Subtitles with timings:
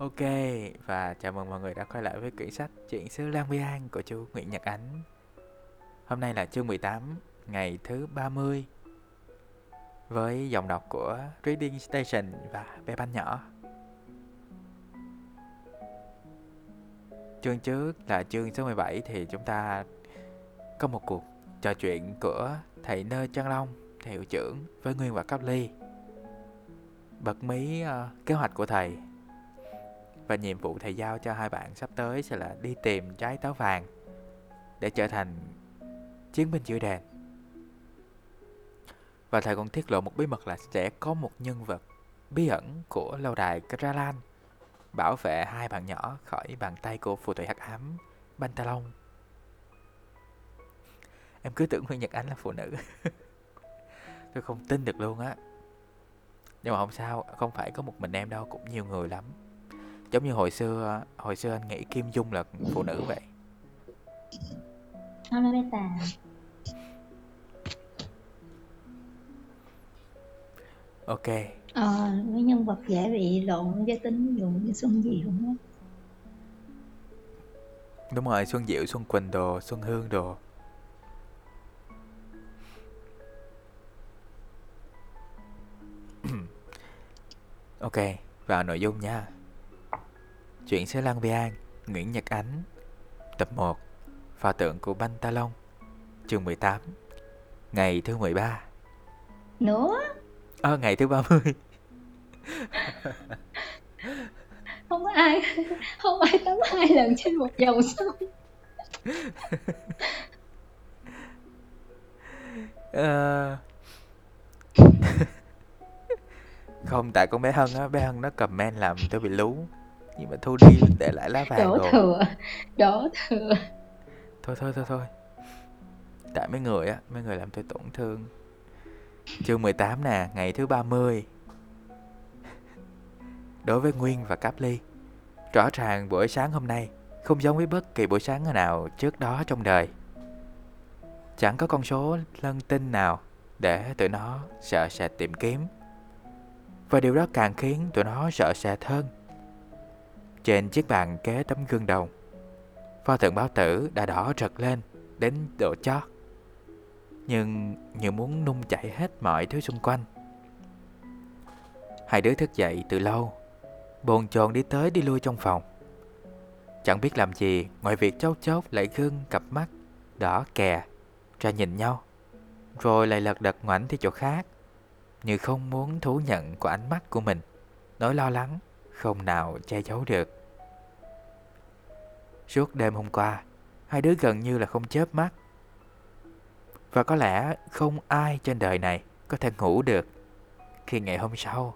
[0.00, 0.20] Ok,
[0.86, 3.88] và chào mừng mọi người đã quay lại với quyển sách Chuyện xứ Lan Bian
[3.88, 5.02] của chú Nguyễn Nhật Ánh.
[6.06, 8.64] Hôm nay là chương 18, ngày thứ 30
[10.08, 13.40] Với giọng đọc của Reading Station và bé banh nhỏ.
[17.42, 19.84] Chương trước là chương số 17 thì chúng ta
[20.78, 21.24] có một cuộc
[21.60, 23.68] trò chuyện của thầy Nơ Trang Long,
[24.02, 25.70] thầy hiệu trưởng với Nguyên và Cáp Ly.
[27.20, 28.96] Bật mí uh, kế hoạch của thầy
[30.30, 33.36] và nhiệm vụ thầy giao cho hai bạn sắp tới sẽ là đi tìm trái
[33.36, 33.86] táo vàng
[34.80, 35.36] để trở thành
[36.32, 37.00] chiến binh chữa đèn.
[39.30, 41.82] Và thầy còn tiết lộ một bí mật là sẽ có một nhân vật
[42.30, 44.14] bí ẩn của lâu đài Kralan
[44.92, 47.96] bảo vệ hai bạn nhỏ khỏi bàn tay của phù thủy hắc ám
[48.38, 48.82] Bantalon.
[51.42, 52.70] Em cứ tưởng Nguyễn Nhật Ánh là phụ nữ.
[54.34, 55.36] Tôi không tin được luôn á.
[56.62, 59.24] Nhưng mà không sao, không phải có một mình em đâu, cũng nhiều người lắm.
[60.10, 63.20] Giống như hồi xưa Hồi xưa anh nghĩ Kim Dung là phụ nữ vậy.
[65.30, 65.98] Hello beta
[71.06, 71.26] Ok.
[71.72, 75.52] Ờ, mấy nhân vật dễ bị lộn giới tính dùng như Xuân Diệu á
[78.14, 80.36] Đúng rồi, Xuân Diệu, Xuân Quỳnh đồ, Xuân Hương đồ.
[87.80, 87.96] Ok,
[88.46, 89.28] vào nội dung nha
[90.70, 91.52] Chuyện xứ Lăng Bian,
[91.86, 92.62] Nguyễn Nhật Ánh
[93.38, 93.78] Tập 1
[94.38, 95.50] Pho tượng của Banh Ta Long
[96.26, 96.80] Chương 18
[97.72, 98.60] Ngày thứ 13
[99.60, 100.00] Nữa?
[100.62, 101.40] Ờ, à, ngày thứ 30
[104.88, 105.42] Không có ai
[105.98, 108.16] Không ai tắm hai lần trên một dòng sông.
[112.90, 113.58] Uh...
[116.86, 119.56] Không, tại con bé Hân á Bé Hân nó comment làm tôi bị lú
[120.18, 121.90] nhưng mà thu đi để lại lá vàng đổ rồi.
[121.92, 122.20] thừa
[122.76, 123.52] đổ thừa.
[124.42, 125.02] Thôi thôi thôi thôi.
[126.34, 128.24] Tại mấy người á mấy người làm tôi tổn thương.
[129.44, 131.24] Chương 18 nè ngày thứ 30
[133.64, 134.78] đối với Nguyên và Cáp Ly
[135.52, 136.88] rõ ràng buổi sáng hôm nay
[137.24, 139.88] không giống với bất kỳ buổi sáng nào trước đó trong đời.
[141.36, 143.20] Chẳng có con số lân tinh nào
[143.58, 145.60] để tụi nó sợ sệt tìm kiếm.
[146.90, 149.04] Và điều đó càng khiến tụi nó sợ sệt hơn
[150.44, 152.08] trên chiếc bàn kế tấm gương đầu,
[153.04, 154.80] Pho tượng báo tử đã đỏ rực lên
[155.18, 156.02] Đến độ chót.
[157.26, 160.04] Nhưng như muốn nung chảy hết mọi thứ xung quanh.
[162.08, 163.32] Hai đứa thức dậy từ lâu
[164.02, 165.62] Bồn chồn đi tới đi lui trong phòng.
[166.84, 169.66] Chẳng biết làm gì Ngoài việc chốc chốc lại gương cặp mắt
[170.18, 170.84] Đỏ kè
[171.40, 172.02] Ra nhìn nhau.
[172.80, 174.46] Rồi lại lật đật ngoảnh đi chỗ khác
[175.22, 177.40] Như không muốn thú nhận của ánh mắt của mình
[177.98, 178.58] Nỗi lo lắng
[179.00, 180.28] không nào che giấu được.
[182.48, 183.42] Suốt đêm hôm qua,
[183.86, 185.30] hai đứa gần như là không chớp mắt.
[186.92, 190.06] Và có lẽ không ai trên đời này có thể ngủ được
[190.86, 191.74] khi ngày hôm sau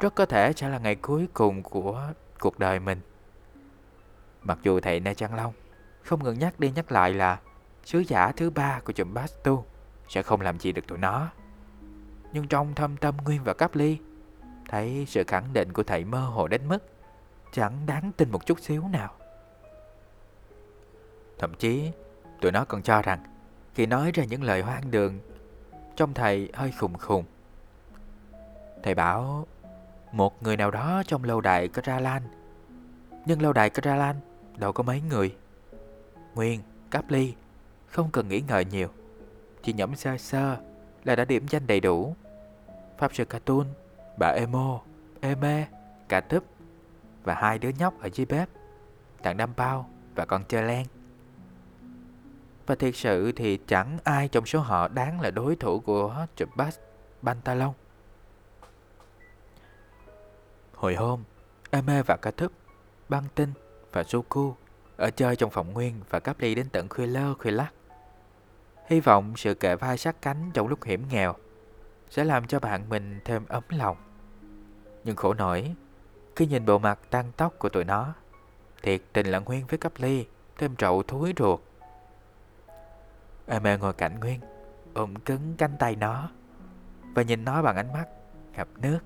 [0.00, 3.00] rất có thể sẽ là ngày cuối cùng của cuộc đời mình.
[4.42, 5.52] Mặc dù thầy Na Trăng Long
[6.02, 7.40] không ngừng nhắc đi nhắc lại là
[7.84, 9.64] sứ giả thứ ba của chùm Bastu
[10.08, 11.28] sẽ không làm gì được tụi nó.
[12.32, 13.98] Nhưng trong thâm tâm Nguyên và Cáp Ly
[14.68, 16.78] thấy sự khẳng định của thầy mơ hồ đến mức
[17.52, 19.10] chẳng đáng tin một chút xíu nào.
[21.38, 21.90] Thậm chí,
[22.40, 23.24] tụi nó còn cho rằng
[23.74, 25.18] khi nói ra những lời hoang đường,
[25.96, 27.24] trong thầy hơi khùng khùng.
[28.82, 29.46] Thầy bảo
[30.12, 32.22] một người nào đó trong lâu đài Kralan,
[33.26, 34.16] nhưng lâu đài Kralan
[34.56, 35.36] đâu có mấy người.
[36.34, 36.60] Nguyên,
[36.90, 37.34] Cáp Ly,
[37.86, 38.88] không cần nghĩ ngợi nhiều,
[39.62, 40.56] chỉ nhẩm sơ sơ
[41.04, 42.16] là đã điểm danh đầy đủ.
[42.98, 43.66] Pháp sư Katun
[44.18, 44.80] bà Emo,
[45.20, 45.68] Eme,
[46.08, 46.44] cả Túp
[47.22, 48.48] và hai đứa nhóc ở dưới bếp,
[49.22, 50.86] thằng Đâm Bao và con Chơ Len.
[52.66, 56.78] Và thiệt sự thì chẳng ai trong số họ đáng là đối thủ của Chubbas
[57.22, 57.72] Pantalon.
[60.74, 61.24] Hồi hôm,
[61.70, 62.52] Eme và cả Túp,
[63.08, 63.52] Băng Tinh
[63.92, 64.54] và Suku
[64.96, 67.72] ở chơi trong phòng nguyên và cắp ly đến tận khuya lơ khuya lắc.
[68.86, 71.34] Hy vọng sự kệ vai sát cánh trong lúc hiểm nghèo
[72.10, 73.96] sẽ làm cho bạn mình thêm ấm lòng.
[75.04, 75.74] Nhưng khổ nổi,
[76.36, 78.14] khi nhìn bộ mặt tăng tóc của tụi nó,
[78.82, 80.26] thiệt tình là Nguyên với cấp ly,
[80.58, 81.60] thêm trậu thúi ruột.
[83.46, 84.40] Eme ngồi cạnh Nguyên,
[84.94, 86.30] ôm cứng cánh tay nó
[87.14, 88.04] và nhìn nó bằng ánh mắt
[88.56, 88.98] ngập nước.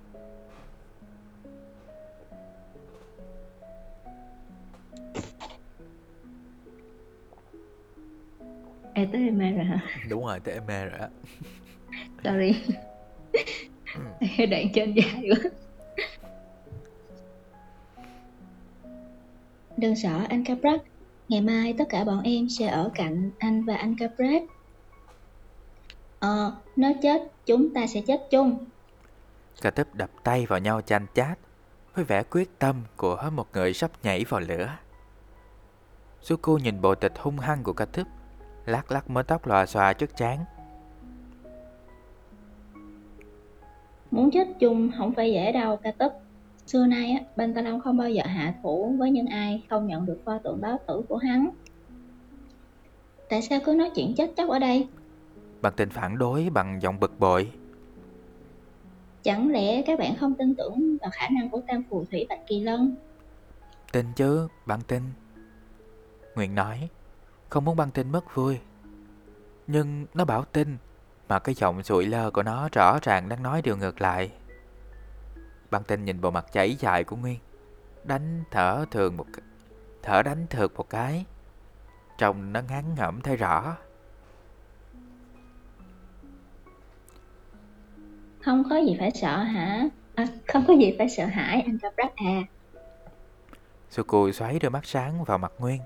[8.94, 9.80] Ê tới Eme rồi hả?
[10.08, 11.08] Đúng rồi, tới Eme rồi á.
[12.24, 12.76] Sorry.
[14.50, 15.50] Đoạn trên dài quá
[19.78, 20.80] Đừng sợ anh Caprat,
[21.28, 24.42] ngày mai tất cả bọn em sẽ ở cạnh anh và anh Caprat.
[26.18, 28.64] Ờ, nếu chết, chúng ta sẽ chết chung.
[29.62, 31.38] Cả tấp đập tay vào nhau chanh chát
[31.94, 34.76] với vẻ quyết tâm của một người sắp nhảy vào lửa.
[36.20, 38.06] Suku nhìn bộ tịch hung hăng của thức,
[38.66, 40.44] lắc lắc mớ tóc lòa xòa trước chán.
[44.10, 46.12] Muốn chết chung không phải dễ đâu tức.
[46.68, 50.18] Xưa nay á, Long không bao giờ hạ thủ với những ai không nhận được
[50.24, 51.50] pho tượng báo tử của hắn.
[53.28, 54.88] Tại sao cứ nói chuyện chết chóc ở đây?
[55.62, 57.50] Bằng tình phản đối bằng giọng bực bội.
[59.22, 62.46] Chẳng lẽ các bạn không tin tưởng vào khả năng của tam phù thủy Bạch
[62.46, 62.94] Kỳ Lân?
[63.92, 65.02] Tin chứ, bạn tin.
[66.34, 66.88] Nguyện nói,
[67.48, 68.58] không muốn băng tin mất vui.
[69.66, 70.76] Nhưng nó bảo tin,
[71.28, 74.30] mà cái giọng sụi lơ của nó rõ ràng đang nói điều ngược lại.
[75.70, 77.38] Băng tin nhìn bộ mặt chảy dài của Nguyên,
[78.04, 79.26] đánh thở thường một
[80.02, 81.24] thở đánh thượt một cái.
[82.18, 83.76] Trông nó ngán ngẩm thấy rõ.
[88.40, 89.88] Không có gì phải sợ hả?
[90.14, 92.42] À, không có gì phải sợ hãi anh Caprat à.
[93.90, 95.80] Suku xoáy đôi mắt sáng vào mặt Nguyên.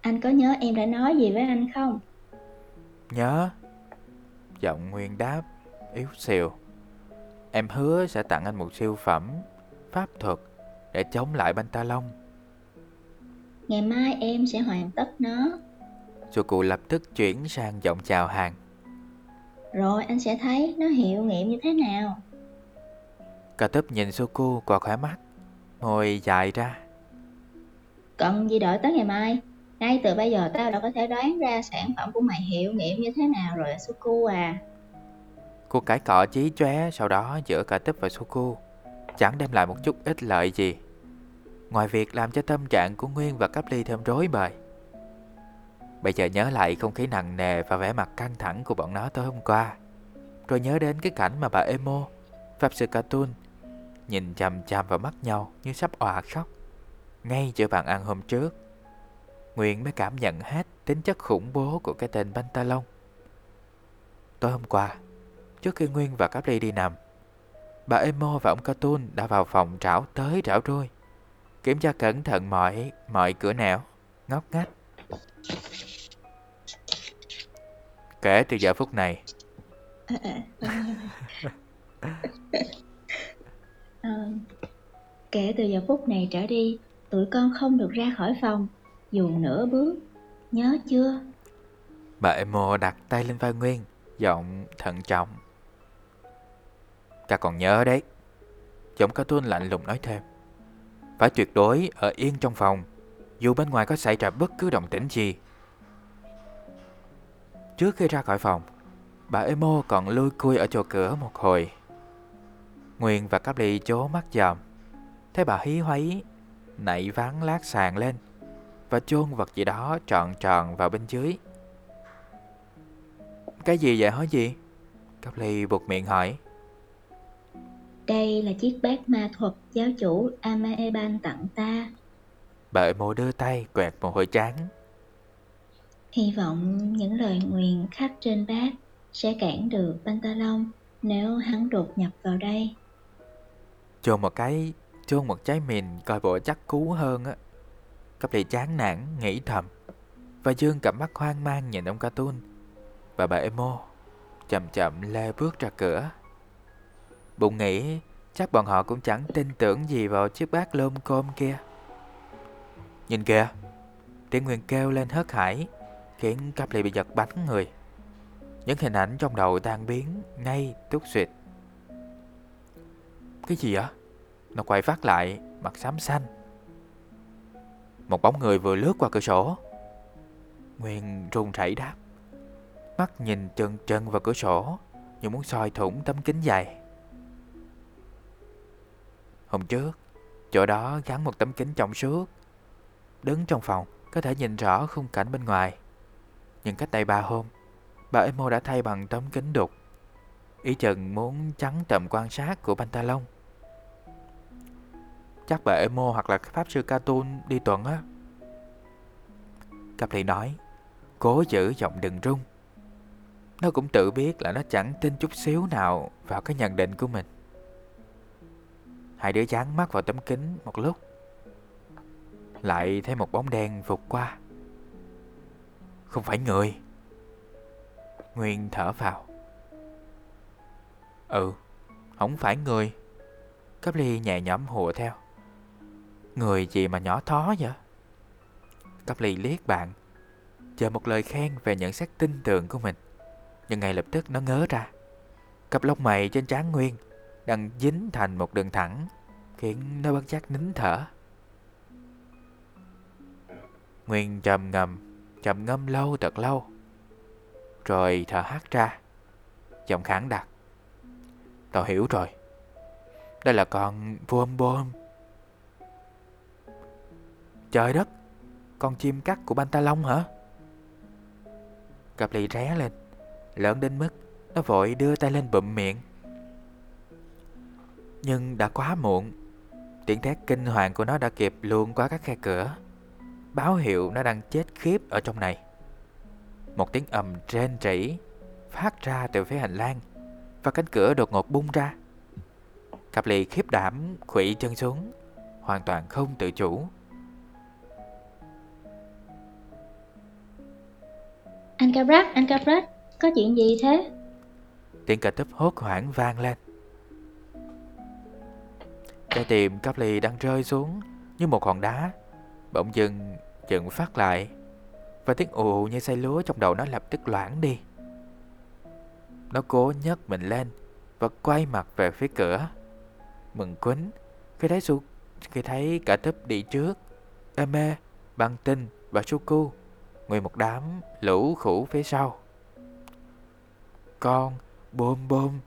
[0.00, 2.00] Anh có nhớ em đã nói gì với anh không?
[3.10, 3.50] Nhớ.
[4.60, 5.42] Giọng Nguyên đáp,
[5.94, 6.52] yếu xìu.
[7.52, 9.30] Em hứa sẽ tặng anh một siêu phẩm,
[9.92, 10.38] pháp thuật
[10.92, 12.10] để chống lại banh ta long.
[13.68, 15.58] Ngày mai em sẽ hoàn tất nó.
[16.30, 18.54] Suku lập tức chuyển sang giọng chào hàng.
[19.72, 22.16] Rồi anh sẽ thấy nó hiệu nghiệm như thế nào.
[23.58, 25.16] Cả tấp nhìn Suku qua khóe mắt,
[25.80, 26.78] môi dài ra.
[28.16, 29.38] Cần gì đợi tới ngày mai?
[29.78, 32.72] Ngay từ bây giờ tao đã có thể đoán ra sản phẩm của mày hiệu
[32.72, 34.58] nghiệm như thế nào rồi Suku à.
[35.70, 38.56] Cuộc cãi cọ chí chóe sau đó giữa cả tấp và Suku
[39.18, 40.76] chẳng đem lại một chút ích lợi gì.
[41.70, 44.50] Ngoài việc làm cho tâm trạng của Nguyên và Cấp Ly thêm rối bời.
[46.02, 48.94] Bây giờ nhớ lại không khí nặng nề và vẻ mặt căng thẳng của bọn
[48.94, 49.76] nó tối hôm qua.
[50.48, 52.06] Rồi nhớ đến cái cảnh mà bà Emo,
[52.58, 53.28] Pháp sư Cartoon,
[54.08, 56.48] nhìn chằm chằm vào mắt nhau như sắp òa khóc.
[57.24, 58.54] Ngay giữa bàn ăn hôm trước.
[59.56, 62.82] Nguyên mới cảm nhận hết tính chất khủng bố của cái tên Pantalon.
[64.40, 64.96] Tối hôm qua,
[65.62, 66.92] trước khi Nguyên và Capri đi nằm,
[67.86, 70.88] bà Emo và ông Cartoon đã vào phòng trảo tới trảo đuôi,
[71.62, 73.80] kiểm tra cẩn thận mọi mọi cửa nẻo,
[74.28, 74.68] ngóc ngách.
[78.22, 79.22] Kể từ giờ phút này,
[84.00, 84.10] à,
[85.32, 86.78] kể từ giờ phút này trở đi,
[87.10, 88.66] tụi con không được ra khỏi phòng
[89.12, 89.94] dù nửa bước,
[90.52, 91.20] nhớ chưa?
[92.20, 93.80] Bà Emo đặt tay lên vai Nguyên,
[94.18, 95.28] giọng thận trọng.
[97.30, 98.02] Ta còn nhớ đấy.
[98.96, 100.22] Giọng cartoon tuôn lạnh lùng nói thêm.
[101.18, 102.82] Phải tuyệt đối ở yên trong phòng,
[103.38, 105.34] dù bên ngoài có xảy ra bất cứ động tĩnh gì.
[107.76, 108.62] Trước khi ra khỏi phòng,
[109.28, 111.70] bà Emo còn lui cui ở chỗ cửa một hồi.
[112.98, 114.58] Nguyên và Cáp Ly chố mắt dòm.
[115.34, 116.22] Thấy bà hí hoáy,
[116.78, 118.14] nảy ván lát sàn lên
[118.90, 121.38] và chôn vật gì đó tròn tròn vào bên dưới.
[123.64, 124.54] Cái gì vậy hả gì?
[125.22, 126.38] Cáp Ly buộc miệng hỏi.
[128.10, 131.90] Đây là chiếc bát ma thuật giáo chủ Amaeban tặng ta.
[132.72, 134.56] Bà mồ đưa tay quẹt một hồi trán.
[136.12, 138.72] Hy vọng những lời nguyền khắc trên bát
[139.12, 140.64] sẽ cản được Pantalon
[141.02, 142.74] nếu hắn đột nhập vào đây.
[144.02, 144.72] Chôn một cái,
[145.06, 147.34] chôn một trái mìn coi bộ chắc cú hơn á.
[148.18, 149.64] Cấp lì chán nản, nghĩ thầm.
[150.42, 152.34] Và Dương cặp mắt hoang mang nhìn ông cartoon.
[153.16, 153.80] Và bà Emo
[154.48, 156.10] chậm chậm lê bước ra cửa.
[157.40, 157.98] Bụng nghĩ
[158.34, 161.58] chắc bọn họ cũng chẳng tin tưởng gì vào chiếc bát lôm côm kia.
[163.08, 163.48] Nhìn kìa,
[164.30, 165.68] tiếng Nguyên kêu lên hớt hải,
[166.18, 167.70] khiến cặp lì bị giật bắn người.
[168.66, 171.28] Những hình ảnh trong đầu tan biến ngay tút xịt.
[173.46, 173.88] Cái gì á?
[174.50, 176.22] Nó quay phát lại, mặt xám xanh.
[178.08, 179.56] Một bóng người vừa lướt qua cửa sổ.
[180.78, 181.94] Nguyên run rẩy đáp.
[182.98, 184.78] Mắt nhìn trần trần vào cửa sổ,
[185.20, 186.79] như muốn soi thủng tấm kính dày.
[189.50, 189.98] Hôm trước,
[190.50, 192.26] chỗ đó gắn một tấm kính trong suốt.
[193.22, 195.76] Đứng trong phòng, có thể nhìn rõ khung cảnh bên ngoài.
[196.64, 197.46] Nhưng cách đây ba hôm,
[198.12, 199.70] bà Emo đã thay bằng tấm kính đục.
[200.62, 203.22] Ý chừng muốn chắn tầm quan sát của Pantalon.
[205.48, 208.02] Chắc bà Emo hoặc là Pháp Sư Cartoon đi tuần á.
[209.98, 210.54] Cặp thị nói,
[211.18, 212.40] cố giữ giọng đừng rung.
[213.60, 216.94] Nó cũng tự biết là nó chẳng tin chút xíu nào vào cái nhận định
[216.94, 217.26] của mình.
[219.20, 220.96] Hai đứa dán mắt vào tấm kính một lúc.
[222.62, 224.38] Lại thấy một bóng đen vụt qua.
[226.06, 226.74] Không phải người.
[228.34, 229.26] Nguyên thở vào.
[231.28, 231.52] Ừ
[232.18, 232.92] Không phải người.
[233.80, 235.12] Cấp ly nhẹ nhõm hùa theo.
[236.34, 237.72] Người gì mà nhỏ thó vậy?
[239.06, 239.92] Cấp ly liếc bạn,
[240.76, 242.94] Chờ một lời khen về nhận xét tin tưởng của mình.
[243.68, 244.90] Nhưng ngay lập tức nó ngớ ra.
[245.70, 246.96] Cặp lông mày trên trán Nguyên.
[247.50, 249.06] Đang dính thành một đường thẳng,
[249.56, 251.04] Khiến nó bất giác nín thở.
[254.06, 254.98] Nguyên trầm ngầm,
[255.42, 256.64] Trầm ngâm lâu thật lâu,
[257.84, 258.98] Rồi thở hắt ra,
[259.86, 260.46] Giọng khẳng đặc.
[261.72, 262.28] Tao hiểu rồi,
[263.44, 264.92] Đây là con bôm bôm.
[267.70, 268.08] Trời đất,
[268.78, 270.24] Con chim cắt của Banta Long hả?
[272.16, 272.92] Cặp lì ré lên,
[273.54, 274.10] Lớn đến mức
[274.54, 275.96] Nó vội đưa tay lên bụm miệng.
[278.22, 279.32] Nhưng đã quá muộn.
[280.06, 282.76] Tiếng thét kinh hoàng của nó đã kịp luôn qua các khe cửa.
[283.52, 285.58] Báo hiệu nó đang chết khiếp ở trong này.
[286.76, 288.16] Một tiếng ầm trên trĩ
[288.70, 290.00] Phát ra từ phía hành lang
[290.62, 291.94] Và cánh cửa đột ngột bung ra.
[293.12, 295.12] Cặp lì khiếp đảm Khủy chân xuống
[295.60, 296.82] Hoàn toàn không tự chủ.
[301.76, 302.84] Anh Cabrat, anh Cabrat,
[303.18, 304.10] có chuyện gì thế?
[305.06, 306.56] Tiếng cà túp hốt hoảng vang lên
[309.30, 311.00] Trái tim cắp ly đang rơi xuống
[311.38, 312.10] Như một hòn đá.
[312.72, 313.36] Bỗng dưng
[313.68, 314.48] chừng phát lại
[315.24, 317.78] Và tiếng ù như say lúa trong đầu nó lập tức loãng đi.
[319.52, 320.70] Nó cố nhấc mình lên
[321.18, 322.68] Và quay mặt về phía cửa.
[323.54, 324.10] Mừng quýnh
[324.58, 325.02] Khi thấy, su,
[325.40, 326.94] khi thấy cả túp đi trước
[327.56, 327.96] Eme,
[328.36, 329.72] băng tinh và Suku
[330.30, 330.82] Nguyên một đám
[331.20, 332.38] lũ khủ phía sau.
[334.20, 334.54] Con
[334.92, 335.60] bôm bôm.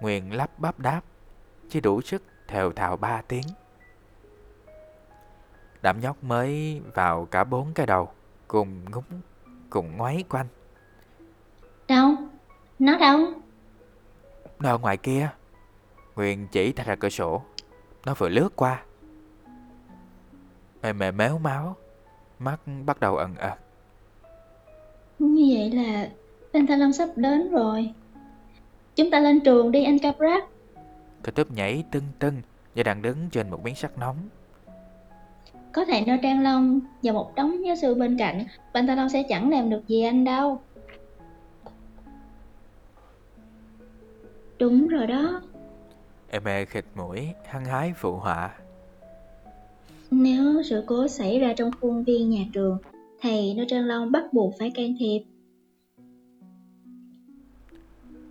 [0.00, 1.00] Nguyên lắp bắp đáp.
[1.68, 3.44] Chỉ đủ sức thều thào ba tiếng.
[5.82, 8.08] Đám nhóc mới vào cả bốn cái đầu
[8.48, 9.20] Cùng ngúng
[9.70, 10.46] Cùng ngoáy quanh.
[11.88, 12.10] Đâu?
[12.78, 13.18] Nó đâu?
[14.58, 15.30] Nó ở ngoài kia.
[16.16, 17.42] Nguyên chỉ tay ra cửa sổ.
[18.06, 18.82] Nó vừa lướt qua.
[20.82, 21.76] Mẹ mẹ méo máu
[22.38, 22.56] Mắt
[22.86, 23.58] bắt đầu ẩn ật
[25.18, 26.10] Như vậy là
[26.52, 27.92] Pentalon sắp đến rồi.
[28.96, 30.44] Chúng ta lên trường đi anh Caprat
[31.22, 32.34] Cái túp nhảy tưng tưng
[32.74, 34.16] Và đang đứng trên một miếng sắt nóng.
[35.72, 38.44] Có thể nơ trang long Và một đống giáo sư bên cạnh
[38.74, 40.60] Pentalon sẽ chẳng làm được gì anh đâu.
[44.58, 45.40] Đúng rồi đó.
[46.30, 48.54] Em khịt mũi hăng hái phụ họa.
[50.10, 52.78] Nếu sự cố xảy ra trong khuôn viên nhà trường
[53.20, 55.20] Thầy Nơ Trang Long bắt buộc phải can thiệp.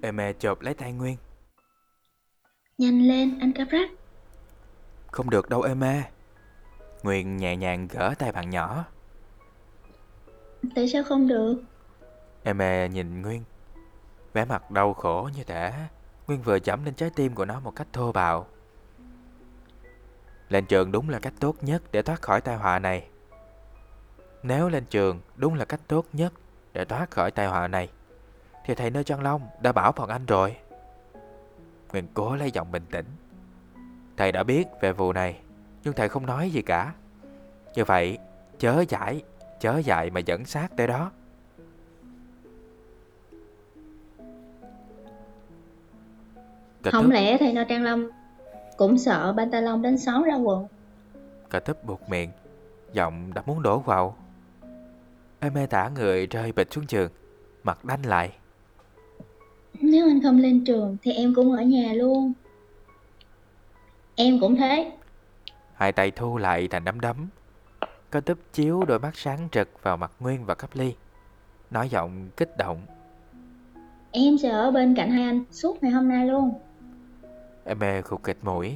[0.01, 1.17] Em chộp lấy tay Nguyên
[2.77, 3.89] Nhanh lên anh Caprat.
[5.11, 5.83] Không được đâu em
[7.03, 8.85] Nguyên nhẹ nhàng gỡ tay bạn nhỏ.
[10.75, 11.55] Tại sao không được?
[12.43, 12.57] Em
[12.93, 13.43] nhìn Nguyên.
[14.33, 15.73] Vẻ mặt đau khổ như thể
[16.27, 18.47] Nguyên vừa chẩm lên trái tim của nó một cách thô bạo.
[20.49, 23.07] Lên trường đúng là cách tốt nhất để thoát khỏi tai họa này.
[24.43, 26.33] Nếu lên trường đúng là cách tốt nhất
[26.73, 27.89] để thoát khỏi tai họa này
[28.65, 30.55] Thì thầy Nơ Trăng Long đã bảo bọn anh rồi
[31.91, 33.05] Nguyên cố lấy giọng bình tĩnh.
[34.17, 35.39] Thầy đã biết về vụ này
[35.83, 36.93] Nhưng thầy không nói gì cả.
[37.75, 38.17] Như vậy
[38.59, 39.23] chớ giải
[39.59, 41.11] Chớ dại mà dẫn sát tới đó.
[46.83, 48.09] Cả Không lẽ thầy Nơ Trang Long
[48.77, 50.67] Cũng sợ Bantalon đánh xóm ra quần?
[51.49, 52.31] Cả tấp buộc miệng
[52.93, 54.15] Giọng đã muốn đổ vào.
[55.39, 57.11] Ê mê tả người rơi bịch xuống trường
[57.63, 58.31] Mặt đanh lại
[59.81, 62.33] Nếu anh không lên trường Thì em cũng ở nhà luôn.
[64.15, 64.91] Em cũng thế.
[65.73, 67.27] Hai tay thu lại thành nắm đấm.
[68.09, 70.93] Có tấp chiếu đôi mắt sáng rực vào mặt Nguyên và Cấp Ly.
[71.71, 72.81] Nói giọng kích động.
[74.11, 76.53] Em sẽ ở bên cạnh hai anh suốt ngày hôm nay luôn.
[77.65, 78.75] Em mê khục kịch mũi.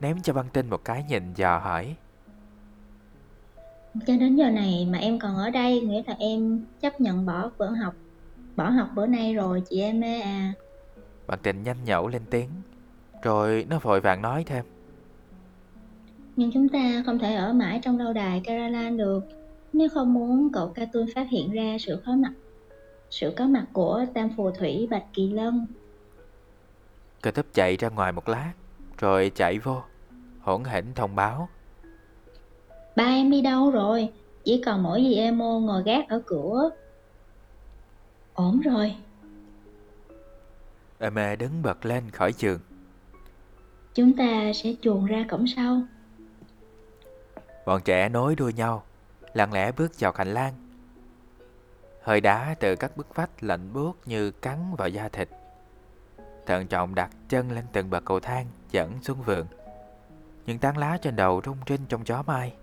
[0.00, 1.94] Ném cho băng tinh một cái nhìn dò hỏi.
[4.06, 7.50] Cho đến giờ này mà em còn ở đây Nghĩa là em chấp nhận bỏ
[7.58, 7.94] bữa học
[8.56, 10.52] Bỏ học bữa nay rồi chị em mê à.
[11.26, 12.48] Băng tinh nhanh nhẩu lên tiếng.
[13.22, 14.64] Rồi nó vội vàng nói thêm.
[16.36, 19.24] Nhưng chúng ta không thể ở mãi trong lâu đài Caralan được
[19.72, 22.32] Nếu không muốn cậu Cartoon phát hiện ra sự khó mặt
[23.10, 25.66] sự có mặt của tam phù thủy Bạch Kỳ Lân.
[27.22, 28.52] Cơ tấp chạy ra ngoài một lát
[28.98, 29.82] Rồi chạy vô
[30.40, 31.48] Hỗn hỉnh thông báo.
[32.96, 34.08] Ba em đi đâu rồi?
[34.44, 36.70] Chỉ còn mỗi dì Emo ngồi gác ở cửa
[38.36, 38.96] Ổn rồi
[40.98, 42.60] Eme đứng bật lên khỏi giường
[43.94, 45.82] Chúng ta sẽ chuồn ra cổng sau
[47.66, 48.82] Bọn trẻ nối đuôi nhau,
[49.34, 50.52] lặng lẽ bước vào hành lang.
[52.02, 55.28] Hơi đá từ các bức vách lạnh buốt như cắn vào da thịt.
[56.46, 59.46] Thận trọng đặt chân lên từng bậc cầu thang dẫn xuống vườn.
[60.46, 62.54] Những tán lá trên đầu rung rinh trong gió mai.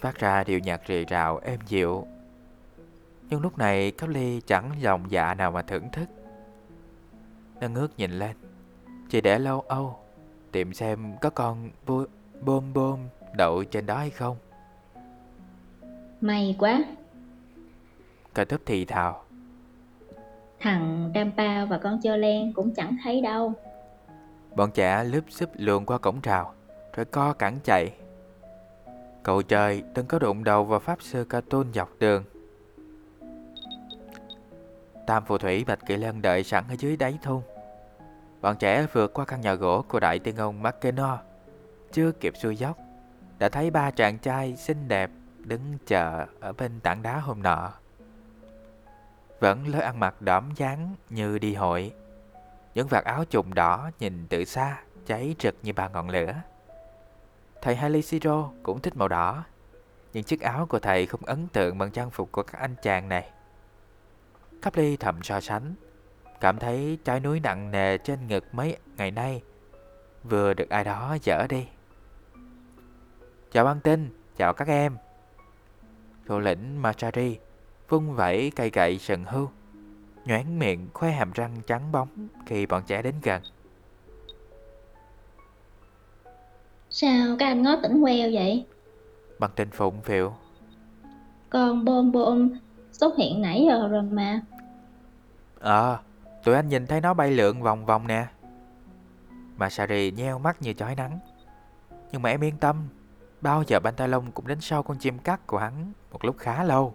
[0.00, 2.06] Phát ra điệu nhạc rì rào êm dịu.
[3.32, 6.08] Nhưng lúc này Cáo Ly chẳng lòng dạ nào mà thưởng thức.
[7.60, 8.36] Nó ngước nhìn lên,
[9.10, 9.98] chỉ để lâu âu,
[10.50, 11.70] tìm xem có con
[12.40, 12.98] bôm bôm
[13.36, 14.36] đậu trên đó hay không.
[16.20, 16.84] May quá.
[18.34, 19.24] Cà túp thì thào.
[20.60, 23.52] Thằng Rampa và con Chơ Len cũng chẳng thấy đâu.
[24.56, 26.54] Bọn trẻ lướp xúp luồn qua cổng rào,
[26.96, 27.92] rồi co cẳng chạy.
[29.22, 32.24] Cậu trời đừng có đụng đầu vào pháp sư ca tôn dọc đường.
[35.06, 37.42] Tam phù thủy Bạch Kỳ Lân đợi sẵn ở dưới đáy thôn.
[38.40, 41.18] Bọn trẻ vượt qua căn nhà gỗ của đại tiên ông Makeno.
[41.92, 42.78] Chưa kịp xuôi dốc,
[43.38, 47.72] đã thấy ba chàng trai xinh đẹp đứng chờ ở bên tảng đá hôm nọ.
[49.40, 51.92] Vẫn lối ăn mặc đỏm dáng như đi hội.
[52.74, 56.34] Những vạt áo trùng đỏ nhìn từ xa, cháy rực như ba ngọn lửa.
[57.62, 59.44] Thầy Haliciro cũng thích màu đỏ,
[60.12, 63.08] nhưng chiếc áo của thầy không ấn tượng bằng trang phục của các anh chàng
[63.08, 63.30] này.
[64.62, 65.74] Cáp ly thầm so sánh,
[66.40, 69.42] cảm thấy trái núi nặng nề trên ngực mấy ngày nay
[70.24, 71.66] vừa được ai đó dỡ đi.
[73.52, 74.96] Chào băng tinh, chào các em.
[76.26, 77.38] Thủ lĩnh Machari
[77.88, 79.48] vung vẩy cây gậy sừng hưu,
[80.24, 83.42] nhoáng miệng khoe hàm răng trắng bóng khi bọn trẻ đến gần.
[86.90, 88.66] Sao các anh ngó tỉnh queo vậy?
[89.38, 90.34] Bằng tình phụng phiệu.
[91.50, 92.50] Con bom bom
[92.92, 94.40] xuất hiện nãy giờ rồi mà.
[95.62, 95.98] Ờ, à,
[96.44, 98.26] tụi anh nhìn thấy nó bay lượn vòng vòng nè.
[99.56, 101.18] Masari nheo mắt như chói nắng.
[102.12, 102.88] Nhưng mà em yên tâm,
[103.40, 106.94] bao giờ Pantalon cũng đến sau con chim cắt của hắn một lúc khá lâu.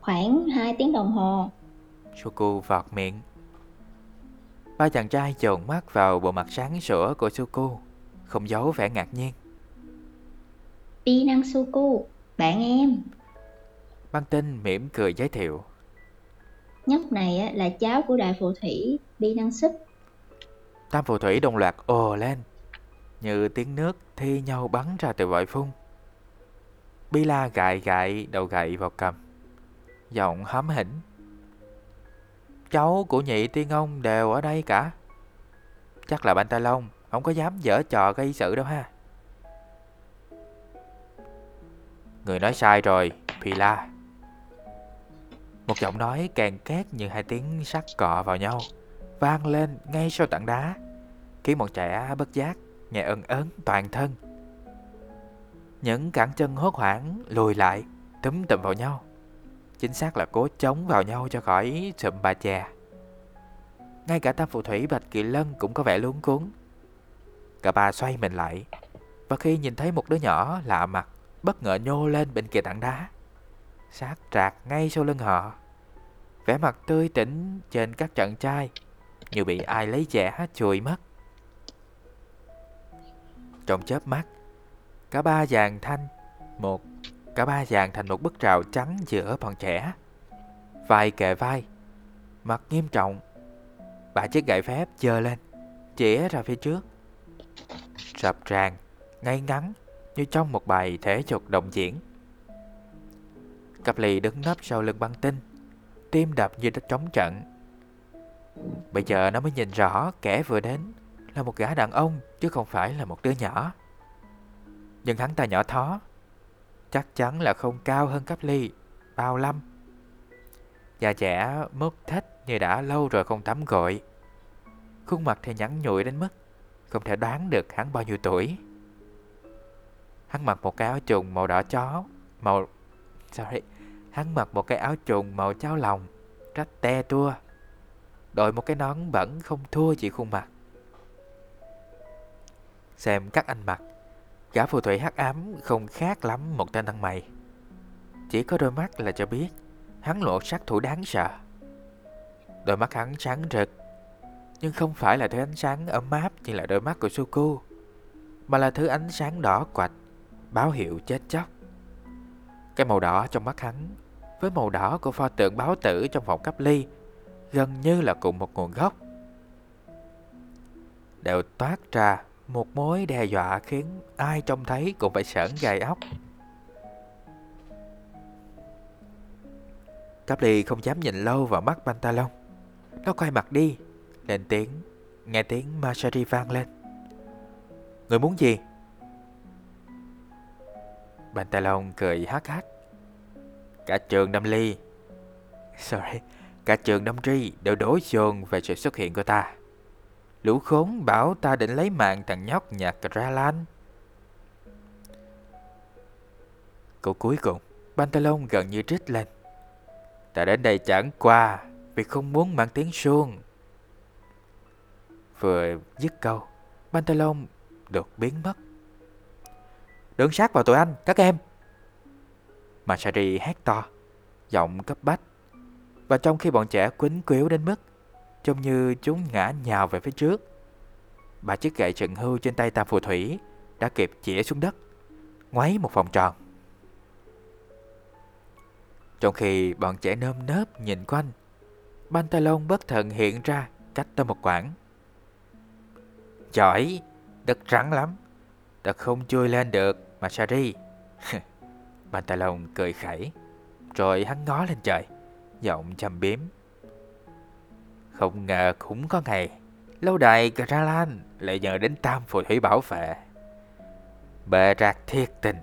[0.00, 1.50] Khoảng 2 tiếng đồng hồ.
[2.22, 3.20] Suku vọt miệng.
[4.78, 7.78] Ba chàng trai trồn mắt vào bộ mặt sáng sủa của Suku,
[8.24, 9.32] không giấu vẻ ngạc nhiên.
[11.06, 12.06] Pi năng Suku,
[12.38, 13.02] bạn em.
[14.16, 15.64] Băng tinh mỉm cười giới thiệu.
[16.86, 19.72] Nhóc này là cháu của đại phù thủy Bi năng xích.
[20.90, 22.38] Tam phù thủy đồng loạt ồ lên,
[23.20, 25.68] như tiếng nước thi nhau bắn ra từ vòi phun.
[27.10, 29.14] Bi la gại gại đầu gậy vào cầm,
[30.10, 31.00] giọng hóm hỉnh.
[32.70, 34.90] Cháu của nhị tiên ông đều ở đây cả.
[36.06, 38.90] Chắc là banh ta lông, không có dám dở trò gây sự đâu ha.
[42.24, 43.88] Người nói sai rồi, Pila.
[45.66, 48.60] Một giọng nói càng két như hai tiếng sắt cọ vào nhau,
[49.20, 50.74] vang lên ngay sau tảng đá,
[51.44, 52.56] khiến một trẻ bất giác,
[52.90, 54.14] nghe ân ớn toàn thân.
[55.82, 57.84] Những cẳng chân hốt hoảng lùi lại,
[58.22, 59.02] túm tụm vào nhau.
[59.78, 62.66] Chính xác là cố chống vào nhau cho khỏi sụm bà chè.
[64.06, 66.50] Ngay cả tam phù thủy Bạch Kỳ Lân cũng có vẻ luống cuốn.
[67.62, 68.64] Cả ba xoay mình lại,
[69.28, 71.08] và khi nhìn thấy một đứa nhỏ lạ mặt,
[71.42, 73.08] bất ngờ nhô lên bên kia tảng đá
[73.90, 75.54] sát trạc ngay sau lưng họ.
[76.46, 78.70] Vẻ mặt tươi tỉnh trên các trận trai
[79.30, 80.96] như bị ai lấy chẻ chùi mất.
[83.66, 84.22] Trong chớp mắt,
[85.10, 86.08] cả ba dàn thanh,
[86.58, 86.82] một,
[87.34, 89.92] cả ba dàn thành một bức rào trắng giữa bọn trẻ.
[90.88, 91.64] Vai kề vai,
[92.44, 93.20] mặt nghiêm trọng,
[94.14, 95.38] bà chiếc gậy phép giơ lên,
[95.96, 96.80] chĩa ra phía trước.
[98.16, 98.76] Rập ràng,
[99.22, 99.72] ngay ngắn
[100.16, 102.00] như trong một bài thể dục đồng diễn.
[103.86, 105.36] Cặp lì đứng nấp sau lưng băng tinh,
[106.10, 107.42] Tim đập như đã trống trận.
[108.92, 110.80] Bây giờ nó mới nhìn rõ kẻ vừa đến
[111.34, 113.72] Là một gã đàn ông Chứ không phải là một đứa nhỏ.
[115.04, 116.00] Nhưng hắn ta nhỏ thó,
[116.90, 118.70] Chắc chắn là không cao hơn cấp ly
[119.16, 119.60] Bao lâm.
[121.00, 124.02] Già trẻ mất thích như đã lâu rồi không tắm gội.
[125.06, 126.28] Khuôn mặt thì nhẵn nhụi đến mức
[126.88, 128.56] Không thể đoán được hắn bao nhiêu tuổi.
[130.28, 132.04] Hắn mặc một cái áo trùng màu đỏ chó,
[132.40, 132.68] Màu,
[133.32, 133.60] Sorry
[134.16, 136.06] Hắn mặc một cái áo trùng màu cháo lòng,
[136.54, 137.34] rách te tua.
[138.32, 140.48] Đội một cái nón bẩn không thua chị khuôn mặt.
[142.96, 143.80] Xem các anh mặc,
[144.52, 147.28] gã phù thủy hắc ám không khác lắm một tên ăn mày.
[148.30, 149.48] Chỉ có đôi mắt là cho biết
[150.00, 151.28] hắn lộ sát thủ đáng sợ.
[152.64, 153.70] Đôi mắt hắn sáng rực,
[154.60, 157.60] nhưng không phải là thứ ánh sáng ấm áp như là đôi mắt của Suku,
[158.48, 159.92] mà là thứ ánh sáng đỏ quạch,
[160.50, 161.44] báo hiệu chết chóc.
[162.76, 163.74] Cái màu đỏ trong mắt hắn
[164.40, 166.86] với màu đỏ của pho tượng báo tử trong phòng cấp ly
[167.52, 168.94] gần như là cùng một nguồn gốc.
[171.22, 175.80] Đều toát ra Một mối đe dọa khiến ai trông thấy cũng phải sởn gai
[175.80, 175.98] ốc.
[180.26, 182.30] Caply không dám nhìn lâu vào mắt Pantalon.
[183.04, 183.76] Nó quay mặt đi,
[184.26, 184.68] lên tiếng,
[185.26, 186.68] nghe tiếng Marjorie vang lên.
[188.08, 188.58] Người muốn gì?
[191.34, 192.64] Pantalon cười hát hát.
[193.86, 194.76] Cả trường Đâm Ly.
[195.78, 196.20] Sorry,
[196.66, 199.54] Cả trường đâm Tri đều đổ dồn về sự xuất hiện của ta.
[200.42, 203.64] Lũ khốn bảo ta định lấy mạng thằng nhóc nhà Kralan
[207.02, 207.58] Câu cuối cùng,
[207.96, 209.26] Pantalon gần như trích lên.
[210.34, 213.38] Ta đến đây chẳng qua Vì không muốn mang tiếng suông.
[215.40, 216.42] Vừa dứt câu,
[216.92, 217.46] Pantalon
[217.88, 218.52] được biến mất.
[220.16, 221.36] Đừng sát vào tụi anh, các em.
[222.86, 223.84] Masari hét to
[224.50, 225.20] Giọng cấp bách.
[226.08, 227.80] Và trong khi bọn trẻ quýnh quếu đến mức
[228.42, 230.50] Trông như chúng ngã nhào về phía trước
[231.42, 233.38] Bà chiếc gậy trần hưu trên tay tam phù thủy
[233.78, 234.74] Đã kịp chĩa xuống đất
[235.52, 236.34] Ngoáy một vòng tròn.
[239.20, 241.30] Trong khi bọn trẻ nơm nớp nhìn quanh
[242.10, 244.72] Pantalon bất thần hiện ra cách tôi một quãng
[246.52, 247.02] Giỏi,
[247.44, 248.16] đất rắn lắm
[248.82, 250.74] Ta không chui lên được mà Sari
[252.16, 253.32] Pantalon cười khẩy,
[253.94, 255.06] Rồi hắn ngó lên trời,
[255.60, 256.38] Giọng chăm biếm.
[258.12, 259.50] Không ngờ cũng có ngày,
[260.00, 263.16] Lâu đài Gralan lại nhờ đến tam phù thủy bảo vệ.
[264.46, 265.56] Bệ rạc thiệt tình.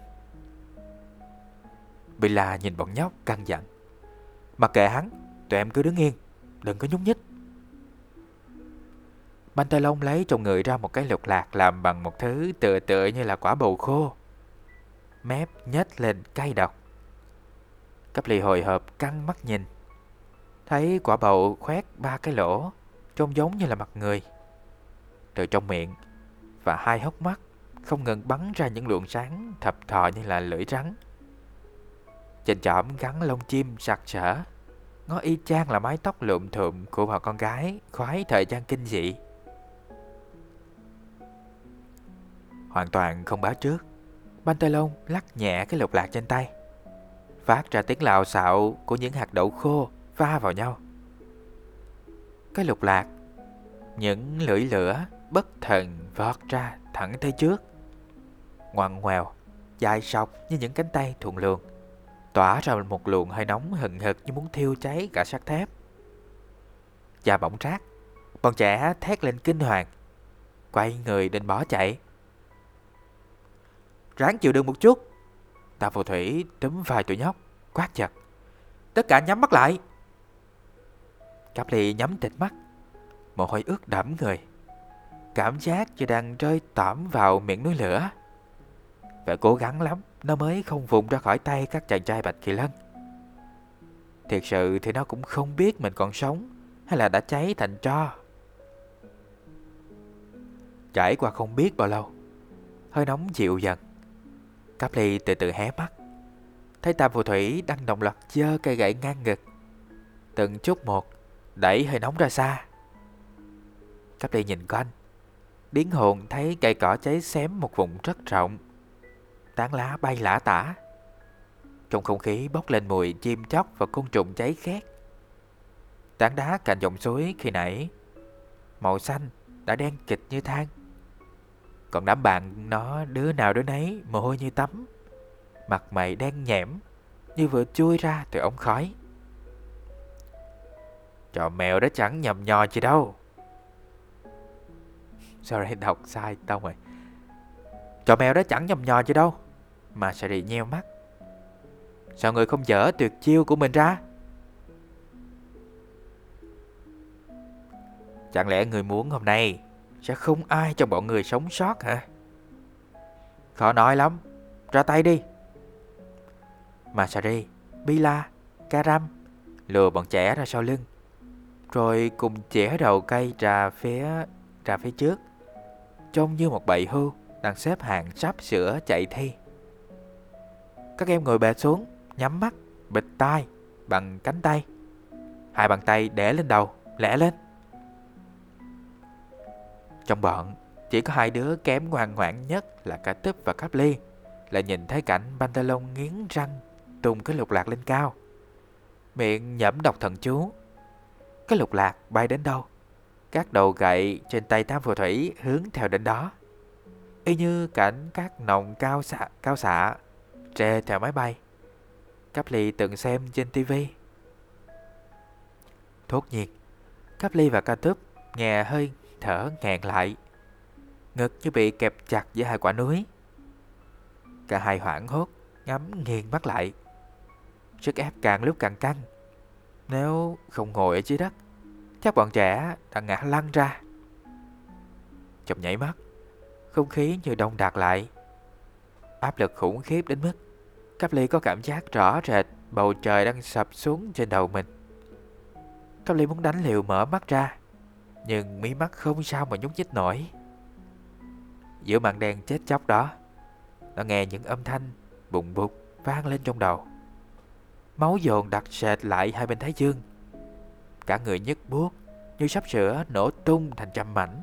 [2.18, 3.63] Billa nhìn bọn nhóc căng dặn
[4.58, 5.10] Mặc kệ hắn,
[5.50, 6.13] Tụi em cứ đứng yên,
[6.63, 7.18] Đừng có nhúc nhích.
[9.56, 13.06] Pantalon lấy trong người ra một cái lục lạc làm bằng một thứ tựa tựa
[13.06, 14.13] như là quả bầu khô
[15.24, 16.76] mép nhếch lên cay độc.
[18.14, 19.66] Cấp lì hồi hộp căng mắt nhìn.
[20.66, 22.72] Thấy quả bầu khoét ba cái lỗ,
[23.16, 24.22] trông giống như là mặt người.
[25.34, 25.94] Từ trong miệng
[26.64, 27.40] và hai hốc mắt
[27.84, 30.94] không ngừng bắn ra những luồng sáng thập thò như là lưỡi rắn.
[32.46, 34.38] Trên chỏm gắn lông chim sặc sỡ,
[35.08, 38.64] ngó y chang là mái tóc lượm thượm của bà con gái khoái thời gian
[38.64, 39.16] kinh dị.
[42.70, 43.86] Hoàn toàn không báo trước
[44.45, 46.49] Pantalon lắc nhẹ cái lục lạc trên tay,
[47.45, 50.77] Phát ra tiếng lào xạo của những hạt đậu khô va vào nhau.
[52.53, 53.08] Cái lục lạc,
[53.97, 57.62] Những lưỡi lửa bất thần vọt ra thẳng tới trước,
[58.73, 59.32] Ngoằn ngoèo,
[59.79, 61.60] Dài sọc như những cánh tay thuận luồng,
[62.34, 65.69] Tỏa ra một luồng hơi nóng hừng hực như muốn thiêu cháy cả sắt thép.
[67.25, 67.82] Và bỗng rác
[68.41, 69.88] Bọn trẻ thét lên kinh hoàng,
[70.71, 71.97] Quay người định bỏ chạy.
[74.17, 75.10] Ráng chịu đựng một chút.
[75.80, 77.36] Tạ phù thủy túm vai tụi nhóc,
[77.73, 78.12] Quát chặt
[78.93, 79.80] Tất cả nhắm mắt lại.
[81.56, 82.54] Cáp ly nhắm tịt mắt,
[83.36, 84.39] Mồ hôi ướt đẫm người.
[85.36, 88.10] Cảm giác như đang rơi tẩm vào miệng núi lửa.
[89.26, 92.36] Phải cố gắng lắm, Nó mới không vùng ra khỏi tay các chàng trai Bạch
[92.41, 92.71] Kỳ Lân.
[94.30, 96.49] Thiệt sự thì nó cũng không biết mình còn sống
[96.86, 98.12] Hay là đã cháy thành tro.
[100.93, 102.12] Trải qua không biết bao lâu,
[102.91, 103.80] Hơi nóng dịu dần.
[104.84, 105.93] Cáp ly từ từ hé mắt.
[106.82, 109.39] Thấy tam phù thủy đang đồng loạt dơ cây gậy ngang ngực.
[110.36, 111.10] Từng chút một,
[111.56, 112.65] Đẩy hơi nóng ra xa.
[114.19, 114.88] Cáp ly nhìn quanh.
[115.72, 118.58] Điến hồn thấy cây cỏ cháy xém một vùng rất rộng.
[119.56, 120.74] Tán lá bay lả tả.
[121.89, 124.84] Trong không khí bốc lên mùi chim chóc và côn trùng cháy khét.
[126.17, 127.89] Tán đá cạnh dòng suối khi nãy,
[128.80, 129.30] Màu xanh
[129.65, 130.67] đã đen kịch như than
[131.93, 134.86] còn đám bạn nó đứa nào đứa nấy, mồ hôi như tắm.
[135.67, 136.79] Mặt mày đen nhẽm,
[137.36, 138.93] Như vừa chui ra từ ống khói.
[141.34, 143.15] Trò mèo đó chẳng nhầm nhò gì đâu.
[145.43, 146.73] Sorry, đọc sai tao rồi.
[148.06, 149.36] Trò mèo đó chẳng nhầm nhò gì đâu,
[149.93, 150.86] Mà Sari nheo mắt.
[152.15, 154.01] Sao người không dở tuyệt chiêu của mình ra?
[158.34, 159.60] Chẳng lẽ người muốn hôm nay
[160.04, 162.06] sẽ không ai cho bọn người sống sót hả?
[163.54, 164.20] Khó nói lắm,
[164.72, 165.22] ra tay đi.
[166.94, 167.46] Masari,
[167.86, 168.28] Bila,
[168.70, 169.08] Karam
[169.68, 170.80] lừa bọn trẻ ra sau lưng,
[171.72, 174.08] rồi cùng chẻ đầu cây ra phía
[174.66, 175.20] ra phía trước,
[176.13, 179.32] trông như một bầy hưu đang xếp hàng sắp sửa chạy thi.
[180.98, 181.86] Các em ngồi bệt xuống,
[182.18, 182.54] nhắm mắt,
[182.89, 183.46] bịt tai
[183.88, 184.66] bằng cánh tay.
[185.54, 187.34] Hai bàn tay để lên đầu, lẻ lên.
[190.06, 190.56] Trong bọn,
[190.89, 193.98] chỉ có hai đứa kém ngoan ngoãn nhất là cả túp và cáp ly
[194.50, 196.60] là nhìn thấy cảnh Pantalon nghiến răng
[197.02, 198.13] tung cái lục lạc lên cao.
[199.16, 200.52] Miệng nhẩm đọc thần chú.
[201.48, 202.66] Cái lục lạc bay đến đâu?
[203.32, 206.32] Các đầu gậy trên tay tam phù thủy hướng theo đến đó.
[207.24, 209.96] y như cảnh các nòng cao xạ, cao xạ
[210.56, 211.36] trê theo máy bay.
[212.34, 213.88] Cáp ly từng xem trên tivi.
[216.08, 216.48] Thốt nhiệt
[217.20, 217.98] Cáp ly và ca túp
[218.36, 218.92] nghe hơi
[219.24, 220.16] thở ngẹn lại.
[221.16, 223.06] Ngực như bị kẹp chặt giữa hai quả núi.
[224.48, 225.28] Cả hai hoảng hốt,
[225.66, 226.74] ngắm nghiêng mắt lại.
[227.82, 228.98] Sức ép càng lúc càng căng.
[229.88, 231.34] Nếu không ngồi ở dưới đất,
[232.02, 233.82] chắc bọn trẻ đã ngã lăn ra.
[235.46, 235.94] Trong nhảy mắt,
[236.72, 238.10] không khí như đông đặc lại.
[239.20, 240.34] Áp lực khủng khiếp đến mức
[241.00, 244.66] Cáp Ly có cảm giác rõ rệt bầu trời đang sập xuống trên đầu mình.
[246.06, 247.58] Cáp Ly muốn đánh liều mở mắt ra,
[248.28, 250.26] nhưng mí mắt không sao mà nhúc nhích nổi.
[251.84, 253.10] Giữa màn đen chết chóc đó,
[253.96, 254.82] nó nghe những âm thanh
[255.32, 256.88] bụng bục vang lên trong đầu.
[257.98, 259.96] Máu dồn đặc sệt lại hai bên thái dương.
[261.06, 261.94] Cả người nhức buốt
[262.40, 264.42] như sắp sửa nổ tung thành trăm mảnh.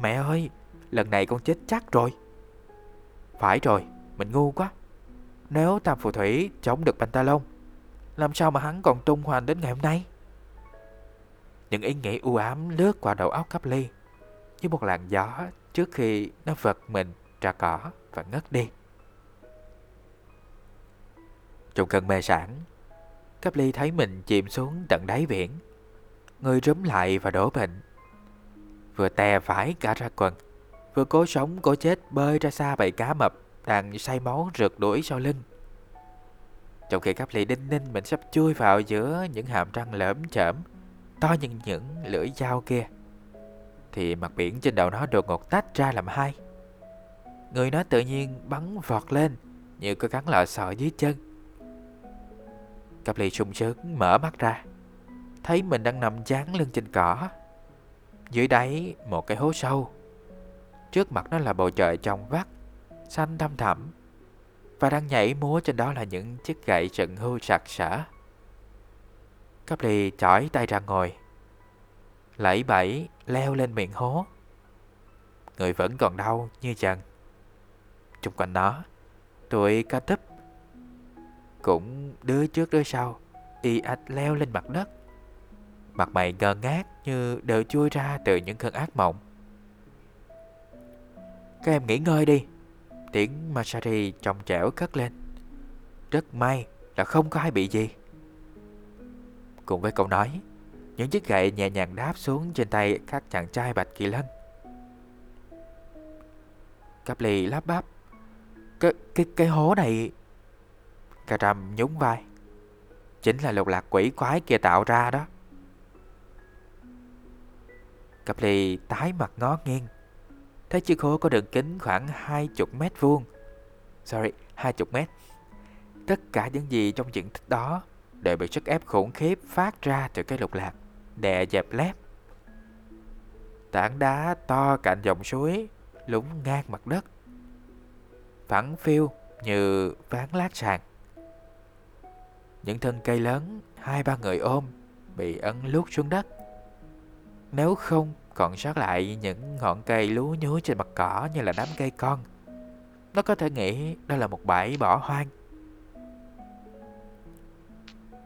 [0.00, 0.50] Mẹ ơi,
[0.90, 2.14] lần này con chết chắc rồi.
[3.38, 3.84] Phải rồi,
[4.16, 4.70] mình ngu quá.
[5.50, 7.42] Nếu Tam Phù Thủy chống được Pantalon,
[8.16, 10.04] làm sao mà hắn còn tung hoành đến ngày hôm nay?
[11.74, 13.88] Những ý nghĩ u ám lướt qua đầu óc Cáp Ly
[14.60, 15.40] như một làn gió
[15.72, 17.80] trước khi nó vật mình ra cỏ
[18.12, 18.68] và ngất đi.
[21.74, 22.48] Trong cơn mê sản,
[23.42, 25.50] Cáp Ly thấy mình chìm xuống tận đáy biển.
[26.40, 27.80] Người rúm lại và đổ bệnh.
[28.96, 30.34] Vừa tè phải cả ra quần,
[30.94, 33.34] vừa cố sống cố chết bơi ra xa bầy cá mập
[33.66, 35.42] đang say máu rượt đuổi sau lưng.
[36.90, 40.28] Trong khi Cáp Ly đinh ninh mình sắp chui vào giữa những hàm răng lởm
[40.28, 40.56] chởm,
[41.20, 42.86] to như những lưỡi dao kia,
[43.92, 46.34] thì mặt biển trên đầu nó đột ngột tách ra làm hai.
[47.52, 49.36] Người nó tự nhiên bắn vọt lên
[49.78, 51.14] như có cắn lọ sọ dưới chân.
[53.04, 54.64] cặp Ly sung sướng mở mắt ra,
[55.42, 57.28] thấy mình đang nằm chán lưng trên cỏ.
[58.30, 59.90] Dưới đáy một cái hố sâu.
[60.92, 62.46] Trước mặt nó là bầu trời trong vắt,
[63.08, 63.90] xanh thăm thẳm
[64.80, 68.00] và đang nhảy múa trên đó là những chiếc gậy trận hưu sặc sỡ.
[69.66, 71.14] Cáp lì chỏi tay ra ngồi,
[72.36, 74.26] lẫy bẫy leo lên miệng hố.
[75.58, 76.98] Người vẫn còn đau như trần.
[78.22, 78.82] Chung quanh nó,
[79.48, 80.20] tụi ca tấp
[81.62, 83.20] cũng đứa trước đứa sau,
[83.62, 84.88] y ạch leo lên mặt đất.
[85.92, 89.16] Mặt mày ngơ ngác như đều chui ra từ những cơn ác mộng.
[91.62, 92.44] Các em nghỉ ngơi đi,
[93.14, 95.12] Tiếng Masari trong trẻo cất lên
[96.10, 97.88] Rất may là không có ai bị gì
[99.66, 100.40] Cùng với câu nói.
[100.96, 104.24] Những chiếc gậy nhẹ nhàng đáp xuống trên tay các chàng trai Bạch Kỳ Lân.
[107.04, 107.84] Cáp lì lắp bắp
[108.80, 110.12] Cái, cái, cái hố này
[111.26, 112.24] Cà trầm nhún vai.
[113.22, 115.26] Chính là lục lạc quỷ quái kia tạo ra đó.
[118.26, 119.86] Cáp lì tái mặt ngó nghiêng.
[120.70, 123.24] Thấy chiếc hố có đường kính khoảng 20 mét vuông.
[124.04, 125.08] Sorry, 20 mét.
[126.06, 127.82] Tất cả những gì trong diện tích đó
[128.24, 130.72] đều bị sức ép khủng khiếp phát ra từ cái lục lạc,
[131.16, 131.96] đè dẹp lép.
[133.72, 135.68] Tảng đá to cạnh dòng suối,
[136.06, 137.04] lúng ngang mặt đất.
[138.48, 139.10] Phẳng phiêu
[139.42, 140.80] như ván lát sàn.
[142.62, 144.64] Những thân cây lớn, hai ba người ôm,
[145.16, 146.26] bị ấn lút xuống đất.
[147.52, 151.52] Nếu không còn sót lại những ngọn cây lúa nhúa trên mặt cỏ như là
[151.56, 152.24] đám cây con.
[153.14, 155.26] Nó có thể nghĩ đó là một bãi bỏ hoang.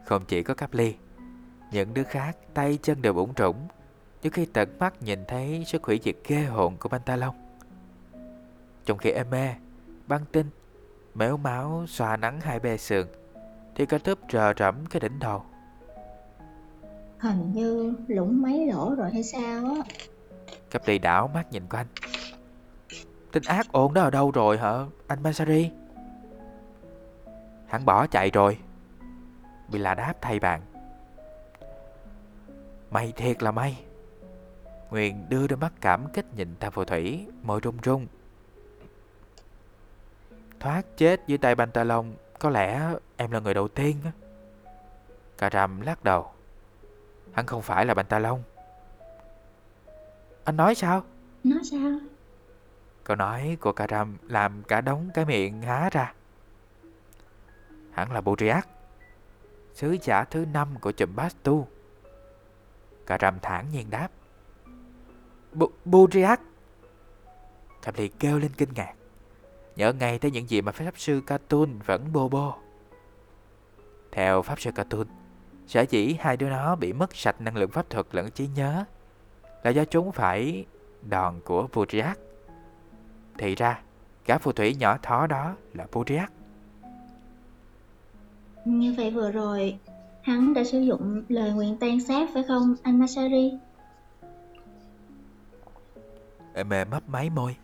[0.09, 0.95] Không chỉ có cáp ly,
[1.71, 3.55] những đứa khác tay chân đều bủng trũng
[4.21, 7.35] trước khi tận mắt nhìn thấy sức hủy diệt ghê hồn của Pantalon.
[8.85, 9.49] Trong khi em mê,
[10.07, 10.49] băng tinh,
[11.15, 13.07] méo máu xoa nắng hai bề sườn,
[13.75, 15.43] thì cả túp rờ rẫm cái đỉnh đầu.
[17.19, 19.81] Hình như lũng mấy lỗ rồi hay sao á?
[20.71, 21.87] Cặp đi đảo mắt nhìn quanh
[23.31, 25.71] Tên ác ôn đó ở đâu rồi hả anh Masari?
[27.67, 28.57] Hắn bỏ chạy rồi
[29.71, 30.61] Bị là đáp thay bạn.
[32.91, 33.83] May thiệt là may.
[34.89, 38.07] Nguyên đưa đôi mắt cảm kích nhìn ta phù thủy Môi run run
[40.59, 43.97] Thoát chết dưới tay banh ta lông Có lẽ em là người đầu tiên
[45.37, 46.31] Cà rầm lắc đầu.
[47.33, 48.39] Hắn không phải là Pantalon
[50.43, 51.03] Anh nói sao?
[51.43, 51.99] Nói sao?
[53.03, 56.13] Câu nói của Karam làm cả đống cái miệng há ra.
[57.91, 58.67] Hắn là Bodriak
[59.79, 61.67] Sứ giả thứ năm của chùm Bastu
[63.05, 64.09] Karam thản nhiên đáp
[65.85, 66.41] Bodriak
[67.81, 68.93] Caply kêu lên kinh ngạc,
[69.75, 72.53] Nhớ ngay tới những gì mà Pháp Sư Katun vẫn bô bô.
[74.11, 75.07] Theo Pháp Sư Katun
[75.67, 78.85] Sở dĩ hai đứa nó bị mất sạch năng lượng pháp thuật lẫn trí nhớ
[79.63, 80.65] là do chúng phải
[81.01, 82.15] đòn của Vujriak.
[83.37, 83.81] Thì ra
[84.25, 86.31] Gã phù thủy nhỏ thó đó là Bodriak
[88.65, 89.79] như vậy vừa rồi
[90.21, 93.57] Hắn đã sử dụng lời nguyện tan sát phải không anh Masari?
[96.65, 97.55] Mẹ mấp máy môi.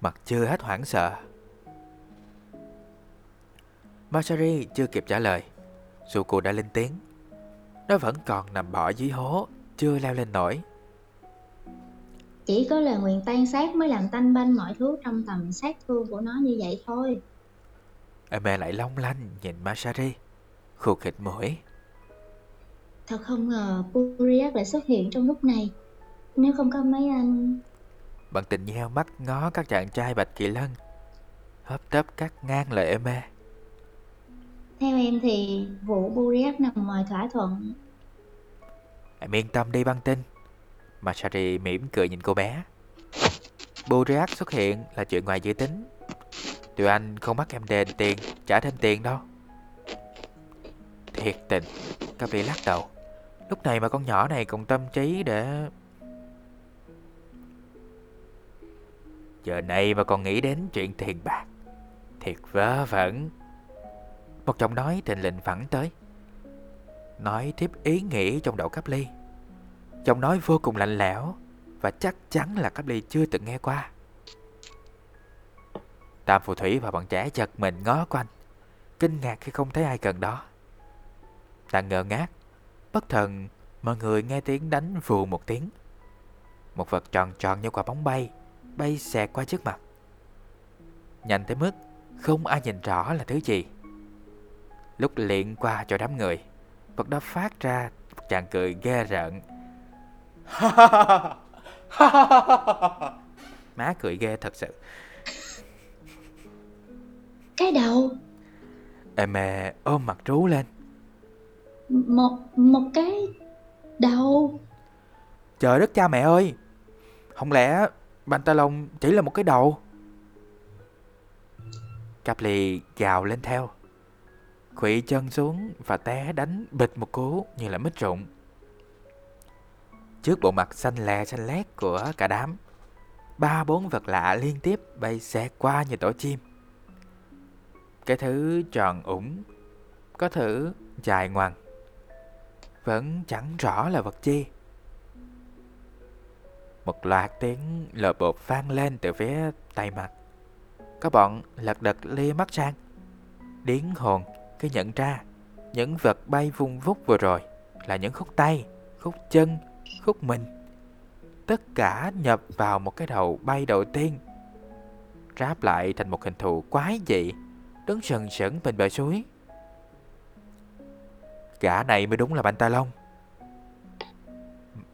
[0.00, 1.16] Mặt chưa hết hoảng sợ.
[4.10, 5.42] Masari chưa kịp trả lời.
[6.12, 6.92] Suko đã lên tiếng.
[7.88, 10.60] Nó vẫn còn nằm bỏ dưới hố Chưa leo lên nổi.
[12.46, 15.76] Chỉ có lời nguyện tan sát mới làm tanh banh mọi thứ trong tầm sát
[15.88, 17.20] thương của nó như vậy thôi.
[18.42, 20.12] Mẹ lại long lanh nhìn Masari
[20.78, 21.56] Khục khịt mũi.
[23.06, 25.70] Thật không ngờ Buriak lại xuất hiện trong lúc này.
[26.36, 27.58] Nếu không có mấy anh.
[28.30, 30.70] Bằng tình nheo mắt ngó các chàng trai bạch kỳ lân
[31.64, 33.20] Hấp tấp cắt ngang lời em mê
[34.80, 37.72] Theo em thì vụ Buriak nằm ngoài thỏa thuận.
[39.18, 40.18] Em yên tâm đi băng tinh.
[41.00, 42.62] Masari mỉm cười nhìn cô bé.
[43.88, 45.84] Buriak xuất hiện là chuyện ngoài dự tính.
[46.76, 49.18] Tụi anh không bắt em đền tiền Trả thêm tiền đâu
[51.20, 51.64] Thiệt tình.
[52.18, 52.88] Capri lắc đầu.
[53.50, 55.68] Lúc này mà con nhỏ này còn tâm trí để
[59.44, 61.44] Giờ này mà còn nghĩ đến chuyện tiền bạc.
[62.20, 63.30] Thiệt vớ vẩn.
[64.46, 65.90] Một giọng nói tình lình phẳng tới.
[67.18, 69.06] Nói tiếp ý nghĩ trong đầu cấp ly.
[70.04, 71.34] Giọng nói vô cùng lạnh lẽo
[71.80, 73.90] Và chắc chắn là cấp ly chưa từng nghe qua.
[76.24, 78.26] Tam phù thủy và bọn trẻ chật mình ngó quanh,
[78.98, 80.47] Kinh ngạc khi không thấy ai gần đó.
[81.72, 82.30] Đang ngơ ngác.
[82.92, 83.48] Bất thần
[83.82, 85.68] mọi người nghe tiếng đánh vù một tiếng.
[86.74, 88.30] Một vật tròn tròn như quả bóng bay
[88.76, 89.78] Bay xẹt qua trước mặt.
[91.24, 91.70] Nhanh tới mức
[92.20, 93.64] không ai nhìn rõ là thứ gì.
[94.98, 96.42] Lúc liện qua cho đám người
[96.96, 99.40] Vật đó phát ra một chàng cười ghê rợn.
[103.76, 104.74] Má cười ghê thật sự.
[107.56, 108.10] Cái đầu.
[109.16, 110.66] Em mẹ ôm mặt trú lên
[111.88, 113.28] một, một cái
[113.98, 114.60] đầu.
[115.58, 116.54] Trời đất cha mẹ ơi.
[117.34, 117.86] Không lẽ
[118.26, 119.78] Pantalon chỉ là một cái đầu?
[122.24, 123.70] Caply gào lên theo.
[124.76, 128.26] Quỵ chân xuống và té đánh bịch một cú như là mít rụng.
[130.22, 132.56] Trước bộ mặt xanh lè xanh lét của cả đám
[133.38, 136.38] Ba bốn vật lạ liên tiếp bay xẹt qua như tổ chim.
[138.06, 139.42] Cái thứ tròn ủng
[140.18, 140.72] Có thứ
[141.02, 141.52] dài ngoằng.
[142.88, 144.46] Vẫn chẳng rõ là vật chi.
[146.84, 147.58] Một loạt tiếng
[147.92, 150.10] lờ bột vang lên từ phía tay mặt.
[151.00, 152.74] Có bọn lật đật lia mắt sang.
[153.64, 154.22] Điến hồn
[154.58, 155.22] khi nhận ra
[155.72, 157.40] Những vật bay vung vút vừa rồi
[157.86, 158.66] Là những khúc tay,
[159.00, 159.58] khúc chân,
[160.04, 160.44] khúc mình.
[161.46, 164.18] Tất cả nhập vào một cái đầu bay đầu tiên.
[165.38, 167.32] Ráp lại thành một hình thù quái dị
[167.86, 169.24] Đứng sần sững bên bờ suối.
[171.60, 172.86] Gã này mới đúng là Pantalon.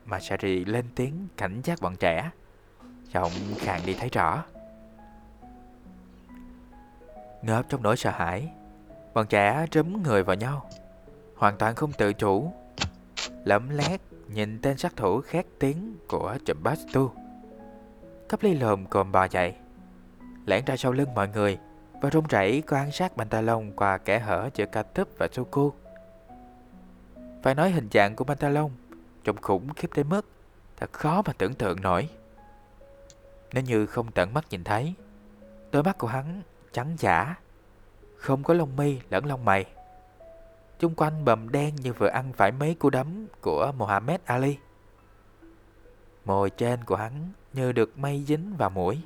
[0.05, 2.31] Mà Sari lên tiếng cảnh giác bọn trẻ.
[3.12, 4.44] Giọng khàn đi thấy rõ.
[7.42, 8.50] Ngợp trong nỗi sợ hãi,
[9.14, 10.70] Bọn trẻ trúm người vào nhau.
[11.37, 12.53] Hoàn toàn không tự chủ.
[13.44, 17.11] Lẫm lét nhìn tên sát thủ khét tiếng của Chumbastu
[18.29, 19.55] Cấp ly lồm cồm bò dậy,
[20.46, 21.59] Lẻn ra sau lưng mọi người
[22.03, 25.72] Và run rẩy quan sát Pantalon qua kẻ hở giữa Katup và Suku.
[27.44, 28.70] Phải nói hình dạng của Pantalon
[29.24, 30.26] Trông khủng khiếp tới mức
[30.76, 32.09] Thật khó mà tưởng tượng nổi.
[33.52, 34.94] Nếu như không tận mắt nhìn thấy,
[35.72, 37.35] Đôi mắt của hắn trắng giả,
[38.16, 39.64] Không có lông mi lẫn lông mày.
[40.78, 44.59] Chung quanh bầm đen như vừa ăn phải mấy cú đấm của Mohammed Ali.
[46.24, 49.02] Môi trên của hắn như được mây dính vào mũi.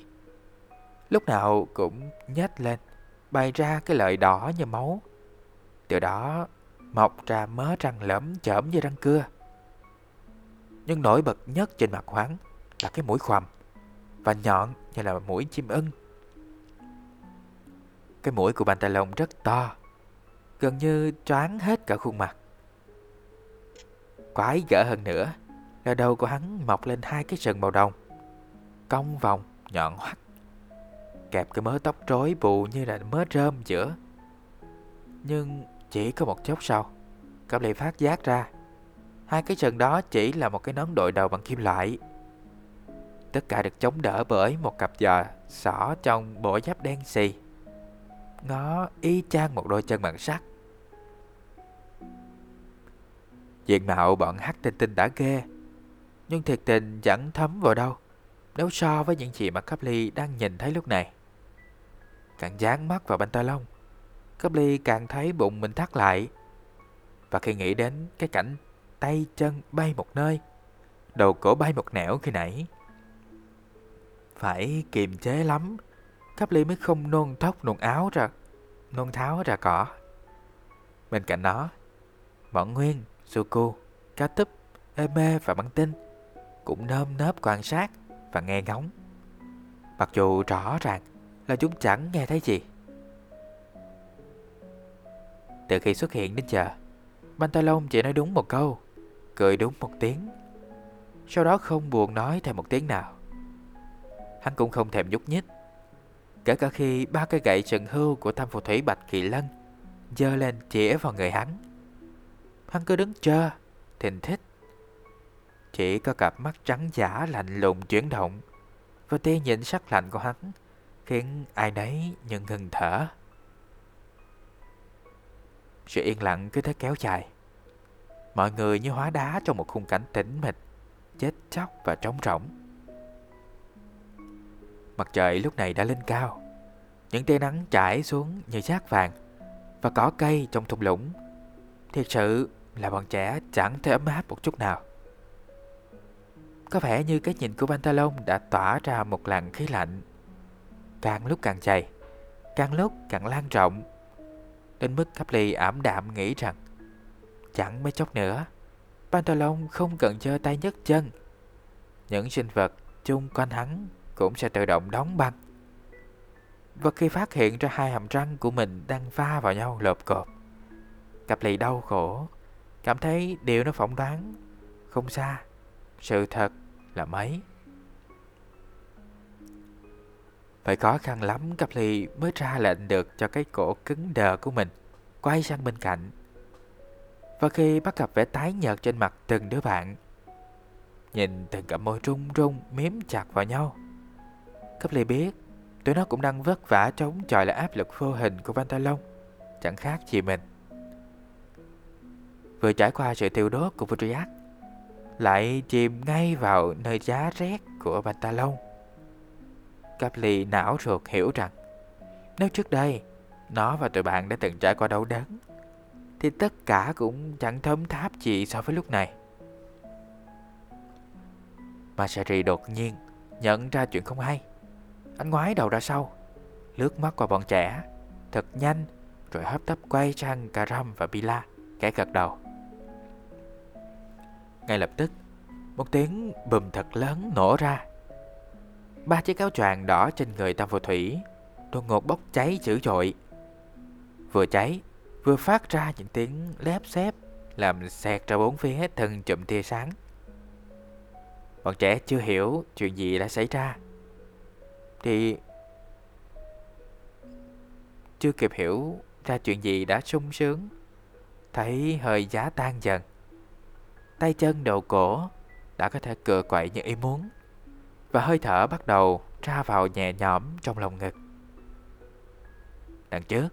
[1.11, 2.79] Lúc nào cũng nhếch lên,
[3.31, 5.03] Bày ra cái lợi đỏ như máu.
[5.89, 6.47] Từ đó
[6.93, 9.25] mọc ra mớ răng lõm chởm như răng cưa.
[10.87, 12.37] Nhưng nổi bật nhất trên mặt hắn
[12.83, 13.45] là cái mũi khoằm
[14.19, 15.91] Và nhọn như là mũi chim ưng.
[18.23, 19.73] Cái mũi của Pantalon rất to
[20.61, 22.37] Gần như choáng hết cả khuôn mặt.
[24.35, 25.33] Quái gở hơn nữa
[25.85, 27.93] Là đầu của hắn mọc lên hai cái sừng màu đồng
[28.89, 30.19] Cong vòng, nhọn hoắt
[31.31, 33.95] Kẹp cái mớ tóc rối bù như là mớ rơm giữa.
[35.23, 36.91] Nhưng chỉ có một chốc sau
[37.49, 38.49] Cáp lì phát giác ra,
[39.27, 41.99] Hai cái sừng đó chỉ là một cái nón đội đầu bằng kim loại.
[43.33, 47.35] Tất cả được chống đỡ bởi một cặp giò xỏ trong bộ giáp đen xì.
[48.49, 50.43] Nó y chang một đôi chân bằng sắt.
[53.67, 55.43] Diện mạo bọn hắc tinh tinh đã ghê,
[56.29, 57.97] Nhưng thiệt tình chẳng thấm vào đâu,
[58.57, 61.11] nếu so với những gì mà Caply đang nhìn thấy lúc này.
[62.39, 63.19] Càng dán mắt vào
[64.39, 66.29] pantalon, Caply càng thấy bụng mình thắt lại.
[67.31, 68.57] Và khi nghĩ đến cái cảnh
[69.01, 70.41] tay chân bay một nơi,
[71.15, 72.67] đầu cổ bay một nẻo khi nãy,
[74.37, 75.77] phải kiềm chế lắm,
[76.37, 78.29] Caply mới không nôn tóc nôn áo ra,
[78.93, 79.87] nôn tháo ra cỏ.
[81.11, 81.69] Bên cạnh đó,
[82.53, 83.75] bọn Nguyên, Suku,
[84.17, 84.49] Cá Túp,
[84.95, 85.93] Eme và Băng Tinh
[86.65, 87.91] cũng nơm nớp quan sát
[88.33, 88.89] và nghe ngóng.
[89.99, 91.03] Mặc dù rõ ràng
[91.47, 92.61] là chúng chẳng nghe thấy gì.
[95.69, 96.69] Từ khi xuất hiện đến giờ,
[97.39, 98.79] Pantalon chỉ nói đúng một câu,
[99.35, 100.29] cười đúng một tiếng.
[101.29, 103.13] Sau đó không buồn nói thêm một tiếng nào.
[104.43, 105.45] Hắn cũng không thèm nhúc nhích.
[106.45, 109.45] Kể cả khi ba cây gậy trần hưu của tam phù thủy Bạch Kỳ Lân
[110.17, 111.49] dơ lên chĩa vào người hắn.
[112.69, 113.51] Hắn cứ đứng chờ,
[114.01, 114.41] thình thích.
[115.73, 118.41] Chỉ có cặp mắt trắng giả lạnh lùng chuyển động
[119.09, 120.35] và tia nhìn sắc lạnh của hắn
[121.07, 123.07] khiến ai nấy nhận ngừng thở.
[125.89, 127.27] Sự yên lặng cứ thế kéo dài.
[128.35, 130.57] Mọi người như hóa đá trong một khung cảnh tĩnh mịch,
[131.19, 132.43] chết chóc và trống rỗng.
[134.97, 136.43] Mặt trời lúc này đã lên cao.
[137.11, 139.11] Những tia nắng trải xuống như rác vàng
[139.83, 141.11] và cỏ cây trong thung lũng.
[141.93, 144.83] Thiệt sự là bọn trẻ chẳng thể ấm áp một chút nào.
[146.71, 150.01] Có vẻ như cái nhìn của Pantalon đã tỏa ra một làn khí lạnh.
[151.01, 151.89] Càng lúc càng dày,
[152.57, 153.83] càng lúc càng lan rộng.
[154.81, 156.55] Đến mức Caply ảm đạm nghĩ rằng
[157.55, 158.45] chẳng mấy chốc nữa,
[159.11, 161.11] Pantalon không cần chơi tay nhấc chân.
[162.09, 162.73] Những sinh vật
[163.05, 165.33] chung quanh hắn cũng sẽ tự động đóng băng.
[166.75, 170.05] Và khi phát hiện ra hai hàm răng của mình đang va vào nhau lộp
[170.05, 170.29] cộp,
[171.41, 172.29] lì đau khổ,
[172.83, 174.35] cảm thấy điều nó phỏng đoán
[174.91, 175.43] không xa
[176.01, 176.53] sự thật
[176.95, 177.41] là mấy
[180.69, 184.51] Phải khó khăn lắm Caply mới ra lệnh được cho cái cổ cứng đờ của
[184.51, 184.69] mình,
[185.21, 186.11] Quay sang bên cạnh.
[187.41, 189.97] Và khi bắt gặp vẻ tái nhợt trên mặt từng đứa bạn,
[191.15, 193.77] Nhìn từng cặp môi rung rung miếm chặt vào nhau.
[194.81, 195.31] Caply biết
[195.85, 198.99] Tụi nó cũng đang vất vả chống chọi lại áp lực vô hình của Pantalon,
[199.63, 200.41] Chẳng khác gì mình.
[202.61, 204.29] Vừa trải qua sự tiêu đốt của Vodriak
[205.19, 208.68] lại chìm ngay vào nơi giá rét của Pantalon.
[209.99, 211.51] Caply não ruột hiểu rằng
[212.39, 213.03] nếu trước đây
[213.51, 215.25] nó và tụi bạn đã từng trải qua đau đớn
[216.21, 219.13] thì tất cả cũng chẳng thấm tháp gì so với lúc này.
[221.97, 222.95] Masari đột nhiên
[223.41, 224.41] nhận ra chuyện không hay.
[225.19, 226.13] Anh ngoái đầu ra sau,
[226.77, 227.83] lướt mắt qua bọn trẻ,
[228.33, 228.85] thật nhanh
[229.33, 231.45] rồi hấp tấp quay sang Karam và Bila,
[231.81, 232.39] kẻ gật đầu.
[234.67, 235.11] Ngay lập tức,
[235.77, 237.85] một tiếng bùm thật lớn nổ ra.
[239.09, 241.19] Ba chiếc áo choàng đỏ trên người Tam Phù Thủy
[241.73, 243.15] đột ngột bốc cháy dữ dội.
[244.33, 244.81] Vừa cháy,
[245.25, 247.15] vừa phát ra những tiếng lép xép
[247.57, 249.91] làm xẹt ra bốn phía thân chụm tia sáng.
[251.65, 253.77] Bọn trẻ chưa hiểu chuyện gì đã xảy ra.
[255.03, 255.37] Thì
[258.19, 260.69] chưa kịp hiểu ra chuyện gì đã sung sướng.
[261.53, 263.03] Thấy hơi giá tan dần
[264.19, 265.29] tay chân đầu cổ
[265.79, 267.29] đã có thể cựa quậy như ý muốn
[268.13, 271.15] và hơi thở bắt đầu ra vào nhẹ nhõm trong lòng ngực.
[273.11, 273.49] Đằng trước,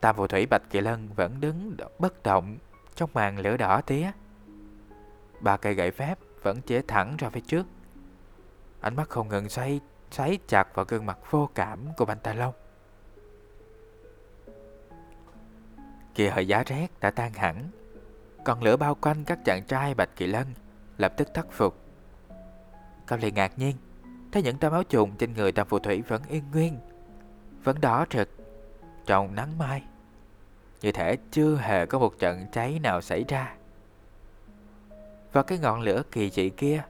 [0.00, 2.58] Tam phù thủy Bạch Kỳ Lân vẫn đứng bất động
[2.94, 4.10] trong màn lửa đỏ tía.
[5.40, 7.66] Ba cây gậy phép vẫn chĩa thẳng ra phía trước.
[8.80, 9.80] Ánh mắt không ngừng xoay
[10.10, 12.54] xoáy chặt vào gương mặt vô cảm của Bành Tài Long.
[16.14, 17.68] Kỳ hơi giá rét đã tan hẳn
[18.44, 20.46] còn lửa bao quanh các chàng trai Bạch Kỳ Lân
[20.98, 21.78] Lập tức thất phục
[23.06, 23.76] Cao liền ngạc nhiên
[24.32, 26.78] Thấy những tấm áo trùng trên người tam phù thủy vẫn yên nguyên,
[27.64, 28.28] Vẫn đỏ rực
[29.06, 29.82] Trong nắng mai.
[30.80, 33.54] Như thể chưa hề có một trận cháy nào xảy ra.
[35.32, 36.82] Và cái ngọn lửa kỳ dị kia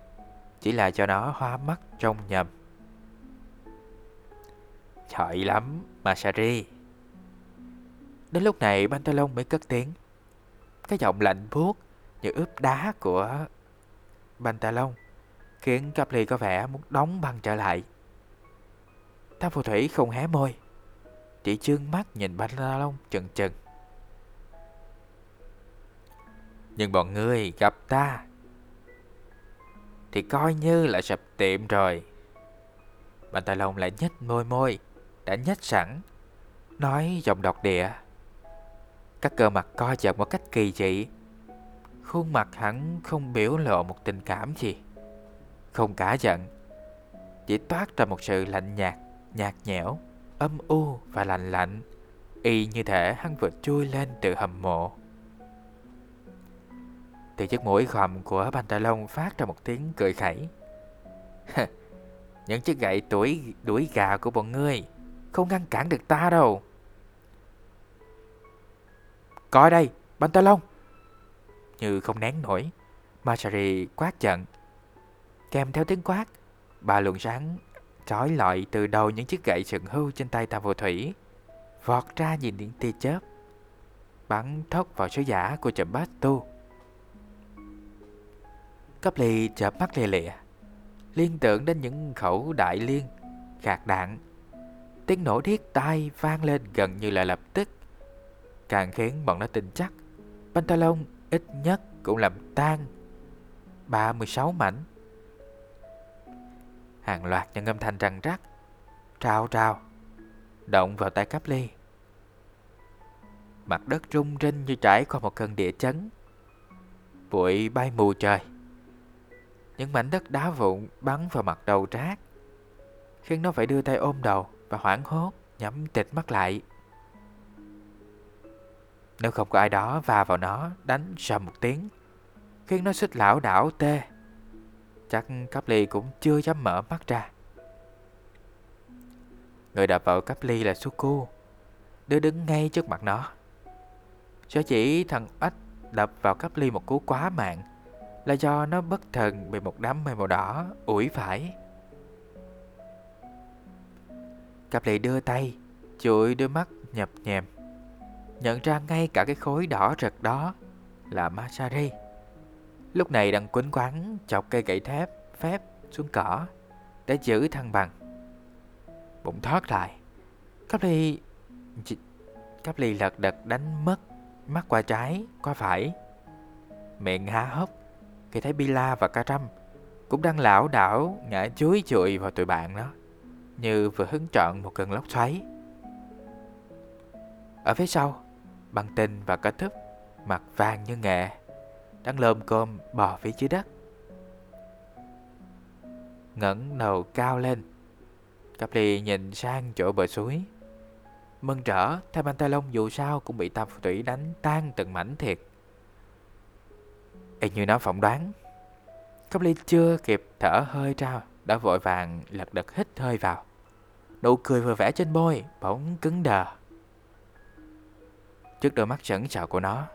[0.60, 2.46] Chỉ là cho nó hoa mắt trong nhầm.
[5.08, 6.64] Chọi lắm, Masari.
[8.30, 9.92] Đến lúc này Pantalon mới cất tiếng.
[10.88, 11.76] Cái giọng lạnh buốt
[12.22, 13.46] như ướp đá của
[14.40, 14.92] Pantalon
[15.62, 17.82] khiến Caply có vẻ muốn đóng băng trở lại.
[19.38, 20.54] Tam phù thủy không hé môi,
[21.44, 23.52] chỉ trương mắt nhìn Pantalon chừng chừng.
[26.76, 28.24] Nhưng bọn ngươi gặp ta
[30.12, 32.02] thì coi như là sập tiệm rồi.
[33.32, 34.78] Pantalon lại nhếch môi môi,
[35.24, 36.00] đã nhếch sẵn,
[36.78, 37.90] nói giọng độc địa.
[39.20, 41.06] Các cơ mặt co giật một cách kỳ dị
[42.04, 44.76] Khuôn mặt hắn không biểu lộ một tình cảm gì
[45.72, 46.46] không cả giận
[47.46, 48.94] chỉ toát ra một sự lạnh nhạt,
[49.34, 49.98] nhạt nhẽo,
[50.38, 51.80] âm u và lạnh lạnh,
[52.42, 54.92] y như thể hắn vừa chui lên từ hầm mộ.
[57.36, 60.48] Từ chiếc mũi khòm của Pantalon phát ra một tiếng cười khẩy.
[62.46, 64.84] Những chiếc gậy tuổi đuổi gà của bọn ngươi
[65.32, 66.62] không ngăn cản được ta đâu.
[69.50, 70.60] Coi đây, Pantalon!
[71.78, 72.70] Như không nén nổi,
[73.24, 74.44] Masari quát giận.
[75.52, 76.24] Kèm theo tiếng quát,
[76.80, 77.56] ba luồng sáng
[78.06, 81.14] trói lọi từ đầu những chiếc gậy sừng hưu trên tay ta phù thủy,
[81.84, 83.18] vọt ra nhìn những tia chớp,
[84.28, 86.46] bắn thốc vào sứ giả của chậm bát tu.
[89.00, 90.32] Cấp ly chợp mắt lìa lịa,
[91.14, 93.04] liên tưởng đến những khẩu đại liên,
[93.60, 94.18] khạc đạn.
[95.06, 97.68] Tiếng nổ thiết tai vang lên gần như là lập tức,
[98.68, 99.92] càng khiến bọn nó tin chắc.
[100.54, 100.98] Pantalon
[101.30, 102.78] ít nhất cũng làm tan
[103.86, 104.74] 36 mảnh.
[107.02, 108.40] Hàng loạt những âm thanh răng rắc,
[109.20, 109.80] trao trao,
[110.66, 111.68] động vào tay cáp ly.
[113.66, 116.10] Mặt đất rung rinh như trải qua một cơn địa chấn.
[117.30, 118.40] Bụi bay mù trời.
[119.78, 122.18] Những mảnh đất đá vụn bắn vào mặt đầu trác,
[123.22, 126.62] khiến nó phải đưa tay ôm đầu và hoảng hốt nhắm tịt mắt lại.
[129.20, 131.88] Nếu không có ai đó va vào nó đánh sầm một tiếng,
[132.66, 134.02] khiến nó xích lão đảo tê,
[135.12, 137.30] chắc cắp ly cũng chưa dám mở mắt ra.
[139.74, 141.28] Người đập vào cắp ly là Suku,
[142.06, 143.28] đứa đứng ngay trước mặt nó.
[144.48, 145.52] Sở chỉ thằng ếch
[145.90, 147.62] đập vào cắp ly một cú quá mạng
[148.24, 151.54] là do nó bất thần bị một đám mây màu đỏ ủi phải.
[154.70, 155.54] Cặp lì đưa tay,
[155.98, 157.44] chuỗi đôi mắt nhập nhèm.
[158.40, 160.54] Nhận ra ngay cả cái khối đỏ rực đó
[161.10, 161.90] là Masari.
[162.94, 166.46] Lúc này đang quấn quắn chọc cây gậy thép phép xuống cỏ
[167.06, 167.90] để giữ thăng bằng.
[169.24, 169.96] Bụng thoát lại.
[170.68, 171.18] Cặp ly...
[172.64, 173.96] Cặp ly lật đật đánh mất
[174.46, 175.92] mắt qua trái, qua phải.
[176.98, 177.70] Miệng há hốc
[178.30, 179.40] khi thấy Bila và Ca Trâm
[180.08, 182.86] cũng đang lảo đảo ngã chuối chùi vào tụi bạn nó
[183.56, 185.42] như vừa hứng trọn một cơn lốc xoáy.
[187.64, 188.24] Ở phía sau,
[188.70, 189.72] băng tinh và cả thức
[190.26, 191.28] mặt vàng như nghệ
[192.04, 193.66] đang lơm cơm bò phía dưới đất.
[196.36, 197.62] ngẩng đầu cao lên,
[198.58, 200.42] Capri nhìn sang chỗ bờ suối.
[201.42, 204.72] Mừng rỡ, thay bàn tay lông dù sao cũng bị tam phù thủy đánh tan
[204.76, 205.38] từng mảnh thiệt.
[207.40, 208.32] Y như nó phỏng đoán
[209.32, 213.44] cặp ly chưa kịp thở hơi ra Đã vội vàng lật đật hít hơi vào
[214.22, 216.44] Nụ cười vừa vẽ trên môi Bỗng cứng đờ
[218.60, 219.86] Trước đôi mắt sững sờ của nó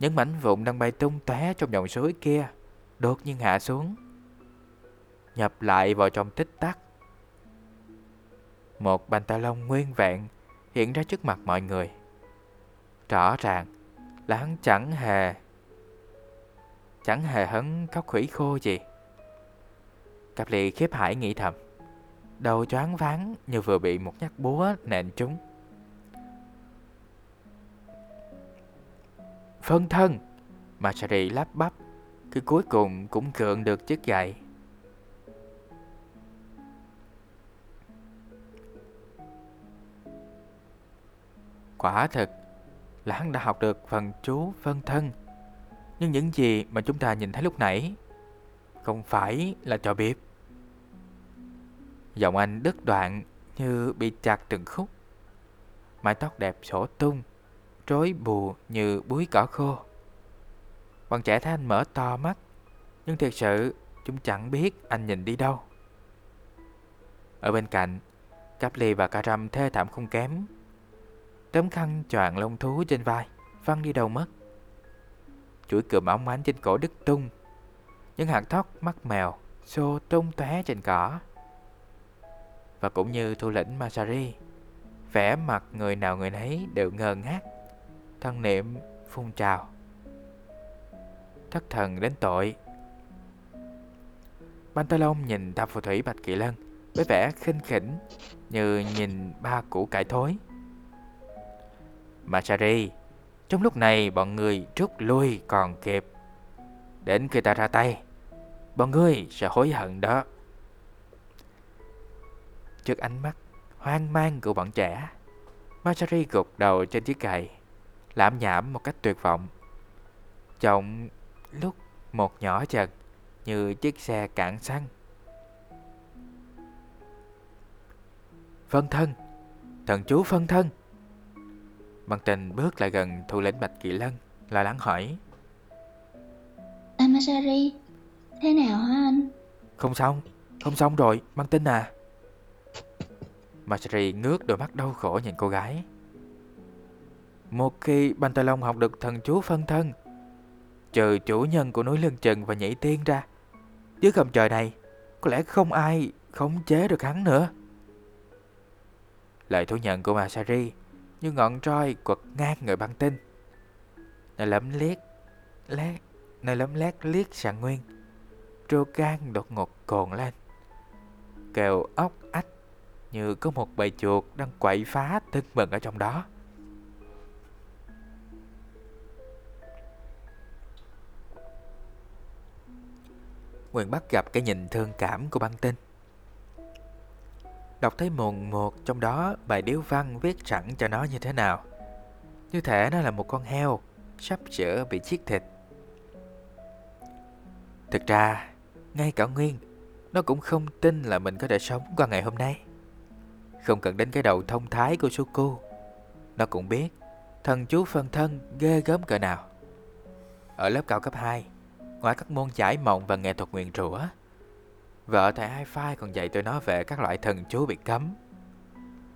[0.00, 2.48] những mảnh vụn đang bay tung tóe Trong dòng suối kia,
[2.98, 3.94] Đột nhiên hạ xuống,
[5.36, 6.78] Nhập lại vào trong tích tắc.
[8.78, 10.28] Một bàn tay lông nguyên vẹn
[10.74, 11.90] Hiện ra trước mặt mọi người.
[13.08, 13.66] Rõ ràng
[14.26, 15.34] là hắn chẳng hề
[17.04, 18.78] Chẳng hề hấn khóc khủy khô gì.
[20.36, 21.54] Cặp lì khiếp hải nghĩ thầm,
[22.38, 25.36] Đầu choáng váng như vừa bị một nhát búa nện trúng.
[29.66, 30.18] Phân thân.
[30.78, 31.72] Masari lắp bắp,
[32.30, 34.34] cứ cuối cùng cũng cưỡng được chiếc gậy
[41.78, 42.30] Quả thực
[43.04, 45.10] là hắn đã học được phần chú phân thân.
[46.00, 47.94] Nhưng những gì mà chúng ta nhìn thấy lúc nãy
[48.82, 50.16] Không phải là trò biệp.
[52.14, 53.22] Giọng anh đứt đoạn
[53.58, 54.88] như bị chặt từng khúc.
[56.02, 57.22] Mái tóc đẹp sổ tung.
[57.86, 59.78] Rối bù như búi cỏ khô.
[61.08, 62.38] Bọn trẻ thấy anh mở to mắt,
[63.06, 63.74] Nhưng thiệt sự
[64.04, 65.60] chúng chẳng biết anh nhìn đi đâu.
[67.40, 67.98] Ở bên cạnh,
[68.60, 69.22] Cáp ly và cà
[69.52, 70.46] thê thảm không kém.
[71.52, 73.26] Tấm khăn choàng lông thú trên vai,
[73.64, 74.26] Văng đi đâu mất.
[75.68, 77.28] Chuỗi cườm óng ánh trên cổ đứt tung,
[78.16, 79.34] những hạt tóc mắt mèo
[79.64, 81.18] xô tung tóe trên cỏ.
[82.80, 84.34] Và cũng như thủ lĩnh Masari,
[85.12, 87.40] vẻ mặt người nào người nấy đều ngơ ngác
[88.20, 88.76] thân niệm
[89.08, 89.68] phun trào.
[91.50, 92.56] Thất thần đến tội.
[94.74, 96.54] Pantalon nhìn tam phù thủy Bạch Kỳ Lân
[96.94, 97.98] với vẻ khinh khỉnh
[98.50, 100.36] như nhìn ba củ cải thối.
[102.24, 102.90] Masari
[103.48, 106.04] trong lúc này bọn người rút lui còn kịp.
[107.04, 108.02] Đến khi ta ra tay,
[108.76, 110.24] Bọn ngươi sẽ hối hận đó.
[112.84, 113.36] Trước ánh mắt
[113.78, 115.08] hoang mang của bọn trẻ
[115.84, 117.50] masari gục đầu trên chiếc cày
[118.16, 119.46] Lãm nhảm một cách tuyệt vọng.
[120.60, 121.08] Giọng
[121.60, 121.74] lúc
[122.12, 122.90] một nhỏ chật
[123.44, 124.84] Như chiếc xe cạn xăng.
[128.68, 129.12] Phân thân
[129.86, 130.68] Thần chú phân thân.
[132.06, 134.12] Băng tình bước lại gần thủ lĩnh Bạch Kỳ Lân
[134.50, 135.16] Lo lắng hỏi.
[136.98, 137.74] Amasari
[138.42, 139.28] Thế nào hả anh?
[139.76, 140.20] Không xong
[140.64, 141.90] Không xong rồi Băng tinh à.
[143.66, 145.84] Masari ngước đôi mắt đau khổ nhìn cô gái
[147.50, 149.92] một khi Bantalon học được thần chú phân thân
[150.92, 153.26] Trừ chủ nhân của núi Lương Trần và nhảy tiên ra,
[154.00, 154.74] Dưới gầm trời này,
[155.20, 157.48] Có lẽ không ai khống chế được hắn nữa.
[159.48, 160.72] Lời thú nhận của Masari
[161.20, 163.16] Như ngọn roi quật ngang người băng tinh.
[164.38, 164.98] Nó lấm liếc,
[165.68, 166.00] Lét
[166.42, 167.78] Nó lấm lét liếc sạng Nguyên
[168.68, 170.34] Trô gan đột ngột cồn lên.
[171.54, 172.46] Kèo ốc ách
[173.12, 176.24] Như có một bầy chuột đang quậy phá tưng bừng ở trong đó.
[183.76, 185.74] Nguyên bắt gặp cái nhìn thương cảm của băng tinh
[187.80, 191.32] Đọc thấy mồn một trong đó bài điếu văn viết sẵn cho nó như thế
[191.32, 191.64] nào.
[192.52, 193.80] Như thể nó là một con heo
[194.18, 195.42] Sắp sửa bị chiết thịt.
[197.90, 198.50] Thực ra,
[198.94, 199.58] Ngay cả Nguyên,
[200.12, 202.60] Nó cũng không tin là mình có thể sống qua ngày hôm nay.
[203.64, 205.58] Không cần đến cái đầu thông thái của Suku
[206.36, 206.88] Nó cũng biết
[207.44, 209.44] Thần chú phân thân ghê gớm cỡ nào.
[210.56, 211.44] Ở lớp cao cấp 2
[212.06, 214.00] Ngoài các môn giải mộng và nghệ thuật nguyện rủa.
[215.06, 218.14] Vợ thầy Hai Phai còn dạy tụi nó về các loại thần chú bị cấm.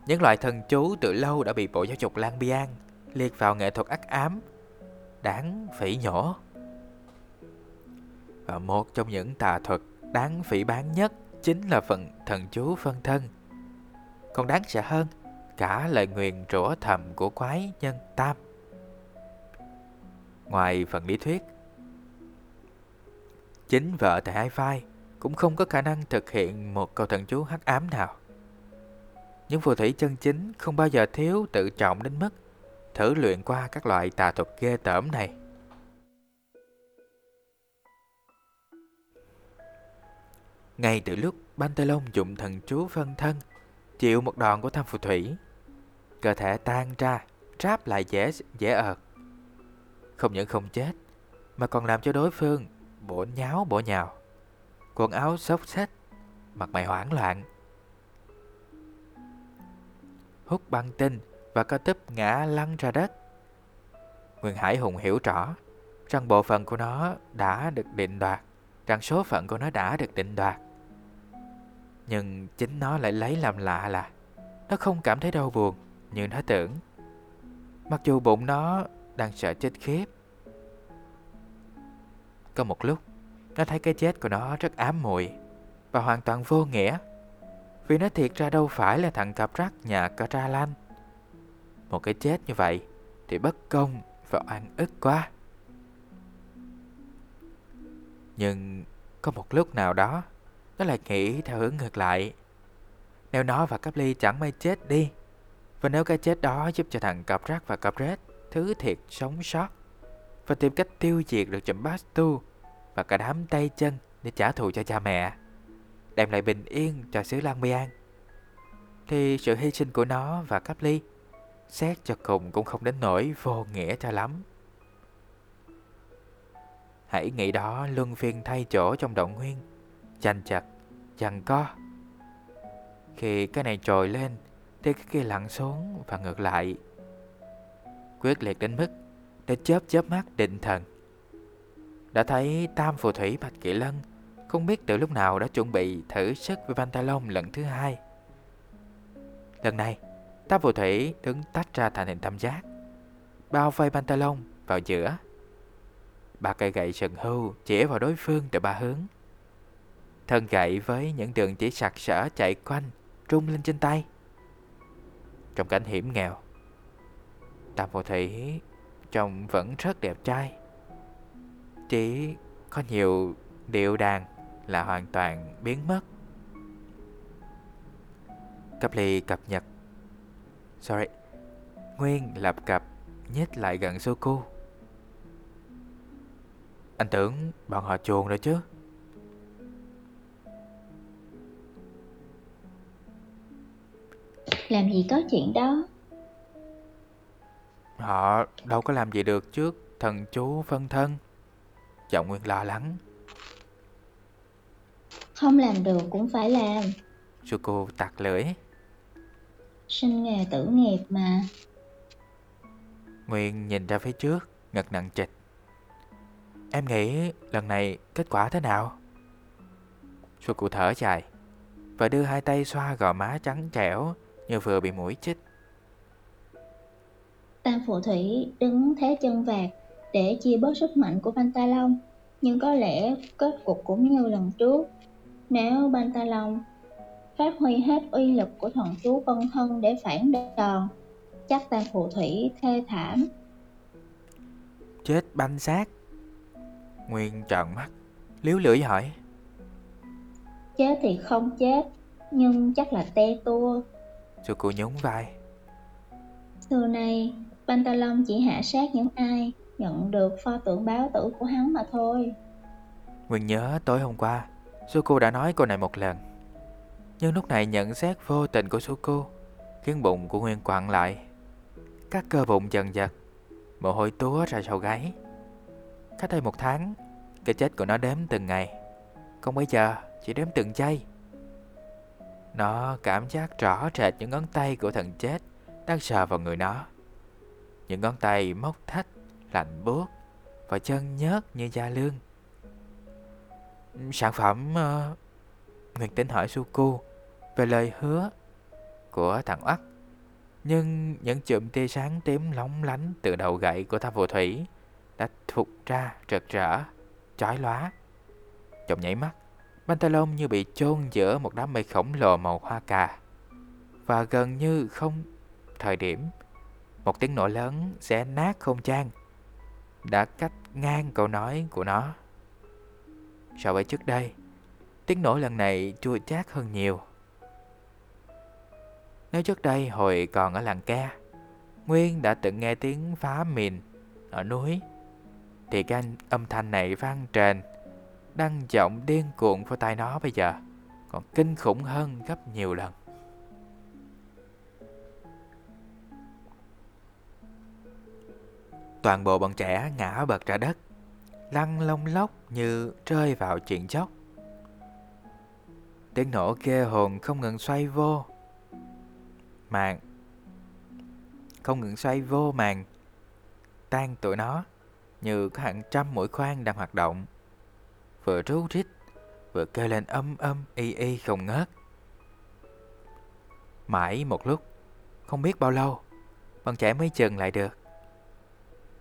[0.06, 2.68] Những loại thần chú từ lâu đã bị Bộ Giáo dục Lan Biang
[3.14, 4.40] liệt vào nghệ thuật ác ám,
[5.22, 6.34] Đáng phỉ nhổ.
[8.46, 9.80] Và một trong những tà thuật
[10.12, 11.12] đáng phỉ bán nhất
[11.42, 13.22] Chính là phần thần chú phân thân.
[14.34, 15.06] Còn đáng sợ hơn,
[15.56, 18.36] Cả lời nguyền rủa thầm của quái nhân tam.
[20.44, 21.42] Ngoài phần lý thuyết
[23.70, 24.84] Chính vợ tại Hai Phai
[25.18, 28.16] cũng không có khả năng thực hiện một câu thần chú hắc ám nào.
[29.48, 32.28] Những phù thủy chân chính không bao giờ thiếu tự trọng đến mức
[32.94, 35.32] thử luyện qua các loại tà thuật ghê tởm này.
[40.78, 43.36] Ngay từ lúc Bantalon dụng thần chú phân thân,
[43.98, 45.34] chịu một đòn của tham phù thủy,
[46.20, 47.24] cơ thể tan ra,
[47.62, 48.98] ráp lại dễ dễ ợt.
[50.16, 50.92] Không những không chết,
[51.56, 52.66] mà còn làm cho đối phương
[53.00, 54.12] bổ nháo bổ nhào
[54.94, 55.90] quần áo xốc xếch,
[56.54, 57.42] mặt mày hoảng loạn.
[60.46, 61.20] Hút băng tinh
[61.54, 63.12] và co tấp ngã lăn ra đất.
[64.42, 65.54] Nguyên Hải Hùng hiểu rõ
[66.08, 68.40] rằng bộ phận của nó đã được định đoạt,
[68.86, 70.56] rằng số phận của nó đã được định đoạt.
[72.06, 74.10] Nhưng chính nó lại lấy làm lạ là
[74.68, 75.74] nó không cảm thấy đau buồn
[76.12, 76.70] như nó tưởng.
[77.88, 78.84] Mặc dù bụng nó
[79.16, 80.04] đang sợ chết khiếp.
[82.60, 82.98] Có một lúc,
[83.56, 85.32] nó thấy cái chết của nó rất ám muội
[85.92, 86.98] và hoàn toàn vô nghĩa.
[87.88, 90.66] Vì nó thiệt ra đâu phải là thằng cặp rắc nhà cà.
[91.90, 92.82] Một cái chết như vậy
[93.28, 94.00] thì bất công
[94.30, 95.28] và oan ức quá.
[98.36, 98.84] Nhưng
[99.22, 100.22] có một lúc nào đó,
[100.78, 102.34] nó lại nghĩ theo hướng ngược lại.
[103.32, 105.10] Nếu nó và cáp ly chẳng may chết đi,
[105.80, 108.18] và nếu cái chết đó giúp cho thằng cặp rác và cặp rết
[108.50, 109.68] thứ thiệt sống sót,
[110.46, 112.40] và tìm cách tiêu diệt được chùm Bastu
[112.94, 115.32] và cả đám tay chân để trả thù cho cha mẹ,
[116.14, 117.88] đem lại bình yên cho xứ Lan Biang.
[119.08, 121.00] Thì sự hy sinh của nó và Cáp Ly
[121.68, 124.42] xét cho cùng cũng không đến nỗi vô nghĩa cho lắm.
[127.06, 129.56] Hãy nghĩ đó luân phiên thay chỗ trong động nguyên,
[130.20, 130.64] chành chặt,
[131.16, 131.66] chằng co.
[133.16, 134.36] Khi cái này trồi lên,
[134.82, 136.76] thì cái kia lặn xuống và ngược lại.
[138.20, 138.88] Quyết liệt đến mức
[139.46, 140.82] để chớp chớp mắt định thần
[142.12, 143.94] đã thấy tam phù thủy Bạch kỳ Lân
[144.48, 147.98] không biết từ lúc nào đã chuẩn bị thử sức với Pantalon lần thứ hai.
[149.62, 149.98] Lần này,
[150.48, 152.60] tam phù thủy đứng tách ra thành hình tam giác,
[153.50, 154.36] bao vây Pantalon
[154.66, 155.16] vào giữa.
[156.40, 158.98] Ba cây gậy sừng hưu chỉ vào đối phương từ ba hướng.
[160.26, 162.84] Thân gậy với những đường chỉ sặc sỡ chạy quanh,
[163.28, 164.04] trung lên trên tay.
[165.54, 166.36] Trong cảnh hiểm nghèo,
[167.76, 168.60] tam phù thủy
[169.12, 170.59] trông vẫn rất đẹp trai
[171.90, 172.34] chỉ
[172.70, 173.34] có nhiều
[173.68, 174.24] điệu đàn
[174.66, 176.00] là hoàn toàn biến mất.
[178.80, 179.64] Cấp ly cập nhật.
[180.80, 181.04] Sorry
[181.98, 182.82] Nguyên lập cập
[183.34, 184.42] nhích lại gần Suku.
[186.96, 187.34] Anh tưởng
[187.68, 188.56] bọn họ chuồn rồi chứ?
[194.68, 195.88] Làm gì có chuyện đó?
[197.96, 201.16] Họ đâu có làm gì được trước thần chú phân thân
[202.10, 202.96] Giọng Nguyên lo lắng
[205.34, 206.84] Không làm được cũng phải làm
[207.44, 208.44] Suko tặc lưỡi
[209.88, 211.42] Sinh nghề tử nghiệp mà.
[213.26, 215.30] Nguyên nhìn ra phía trước, ngật nặng trịch.
[216.72, 218.96] Em nghĩ lần này kết quả thế nào?
[220.56, 221.24] Cụ thở dài
[221.98, 224.14] và đưa hai tay xoa gò má trắng trẻo
[224.48, 225.38] như vừa bị mũi chích.
[227.62, 229.70] Tam phù thủy đứng thế chân vạc
[230.12, 231.96] để chia bớt sức mạnh của Pantalon,
[232.42, 234.88] nhưng có lẽ kết cục cũng như lần trước.
[235.50, 236.58] Nếu Pantalon
[237.36, 240.88] phát huy hết uy lực của thần chú vân thân để phản đòn,
[241.48, 243.28] chắc tam phù thủy thê thảm.
[245.04, 245.84] Chết banh xác.
[247.08, 247.88] Nguyên trợn mắt,
[248.42, 249.10] liếu lưỡi hỏi.
[250.78, 251.82] Chết thì không chết,
[252.30, 253.80] nhưng chắc là te tua.
[254.46, 255.26] Sư cụ nhún vai.
[256.70, 257.32] Xưa nay,
[257.68, 261.82] Pantalon chỉ hạ sát những ai nhận được pho tượng báo tử của hắn mà
[261.92, 262.34] thôi.
[263.28, 264.46] Nguyên nhớ tối hôm qua,
[264.88, 266.16] Suku đã nói câu này một lần.
[267.18, 269.24] Nhưng lúc này nhận xét vô tình của Suku
[269.82, 271.18] khiến bụng của Nguyên quặn lại.
[272.10, 273.12] Các cơ bụng dần dật,
[273.80, 275.12] mồ hôi túa ra sau gáy.
[276.18, 276.94] Cách đây một tháng,
[277.44, 278.74] cái chết của nó đếm từng ngày.
[279.40, 281.02] Còn bây giờ, chỉ đếm từng giây.
[282.54, 285.42] Nó cảm giác rõ rệt những ngón tay của thần chết
[285.86, 286.84] đang sờ vào người nó.
[287.88, 289.06] Những ngón tay móc thách,
[289.52, 290.06] lạnh buốt
[290.68, 292.14] và chân nhớt như da lương.
[294.12, 294.74] Sản phẩm...
[294.74, 295.18] Uh,
[295.98, 297.00] Nguyệt tính hỏi Suku
[297.56, 298.30] về lời hứa
[299.10, 299.80] của thằng Oắc.
[300.64, 304.66] Nhưng những chùm tia sáng tím lóng lánh từ đầu gậy của tháp phù thủy
[305.16, 306.78] đã thụt ra rực rỡ,
[307.36, 307.92] chói lóa.
[308.88, 309.30] Trong nhảy mắt,
[309.86, 313.18] Pantalon như bị chôn giữa một đám mây khổng lồ màu hoa cà.
[314.06, 315.22] Và gần như không
[315.78, 316.28] thời điểm,
[317.04, 319.10] một tiếng nổ lớn sẽ nát không gian
[320.04, 322.14] đã cắt ngang câu nói của nó.
[323.58, 324.32] So với trước đây,
[325.06, 327.00] tiếng nổ lần này chua chát hơn nhiều.
[329.32, 331.10] Nếu trước đây hồi còn ở làng ca,
[331.86, 333.80] Nguyên đã từng nghe tiếng phá mìn
[334.30, 334.80] ở núi,
[335.70, 337.62] thì cái âm thanh này vang trền,
[338.34, 340.54] đang giọng điên cuộn vào tai nó bây giờ,
[341.08, 342.92] còn kinh khủng hơn gấp nhiều lần.
[349.02, 350.76] Toàn bộ bọn trẻ ngã bật ra đất,
[351.50, 354.08] lăn lông lốc như rơi vào chuyện chốc.
[356.14, 358.24] Tiếng nổ ghê hồn không ngừng xoay vô
[359.70, 359.98] màn
[361.62, 362.84] không ngừng xoay vô màn
[363.90, 364.64] tan tụi nó
[365.20, 367.26] như có hàng trăm mũi khoan đang hoạt động
[368.24, 368.86] vừa rú rít
[369.52, 371.68] vừa kêu lên âm âm y y không ngớt
[373.88, 374.62] mãi một lúc
[375.26, 376.00] không biết bao lâu
[376.64, 377.79] bọn trẻ mới dừng lại được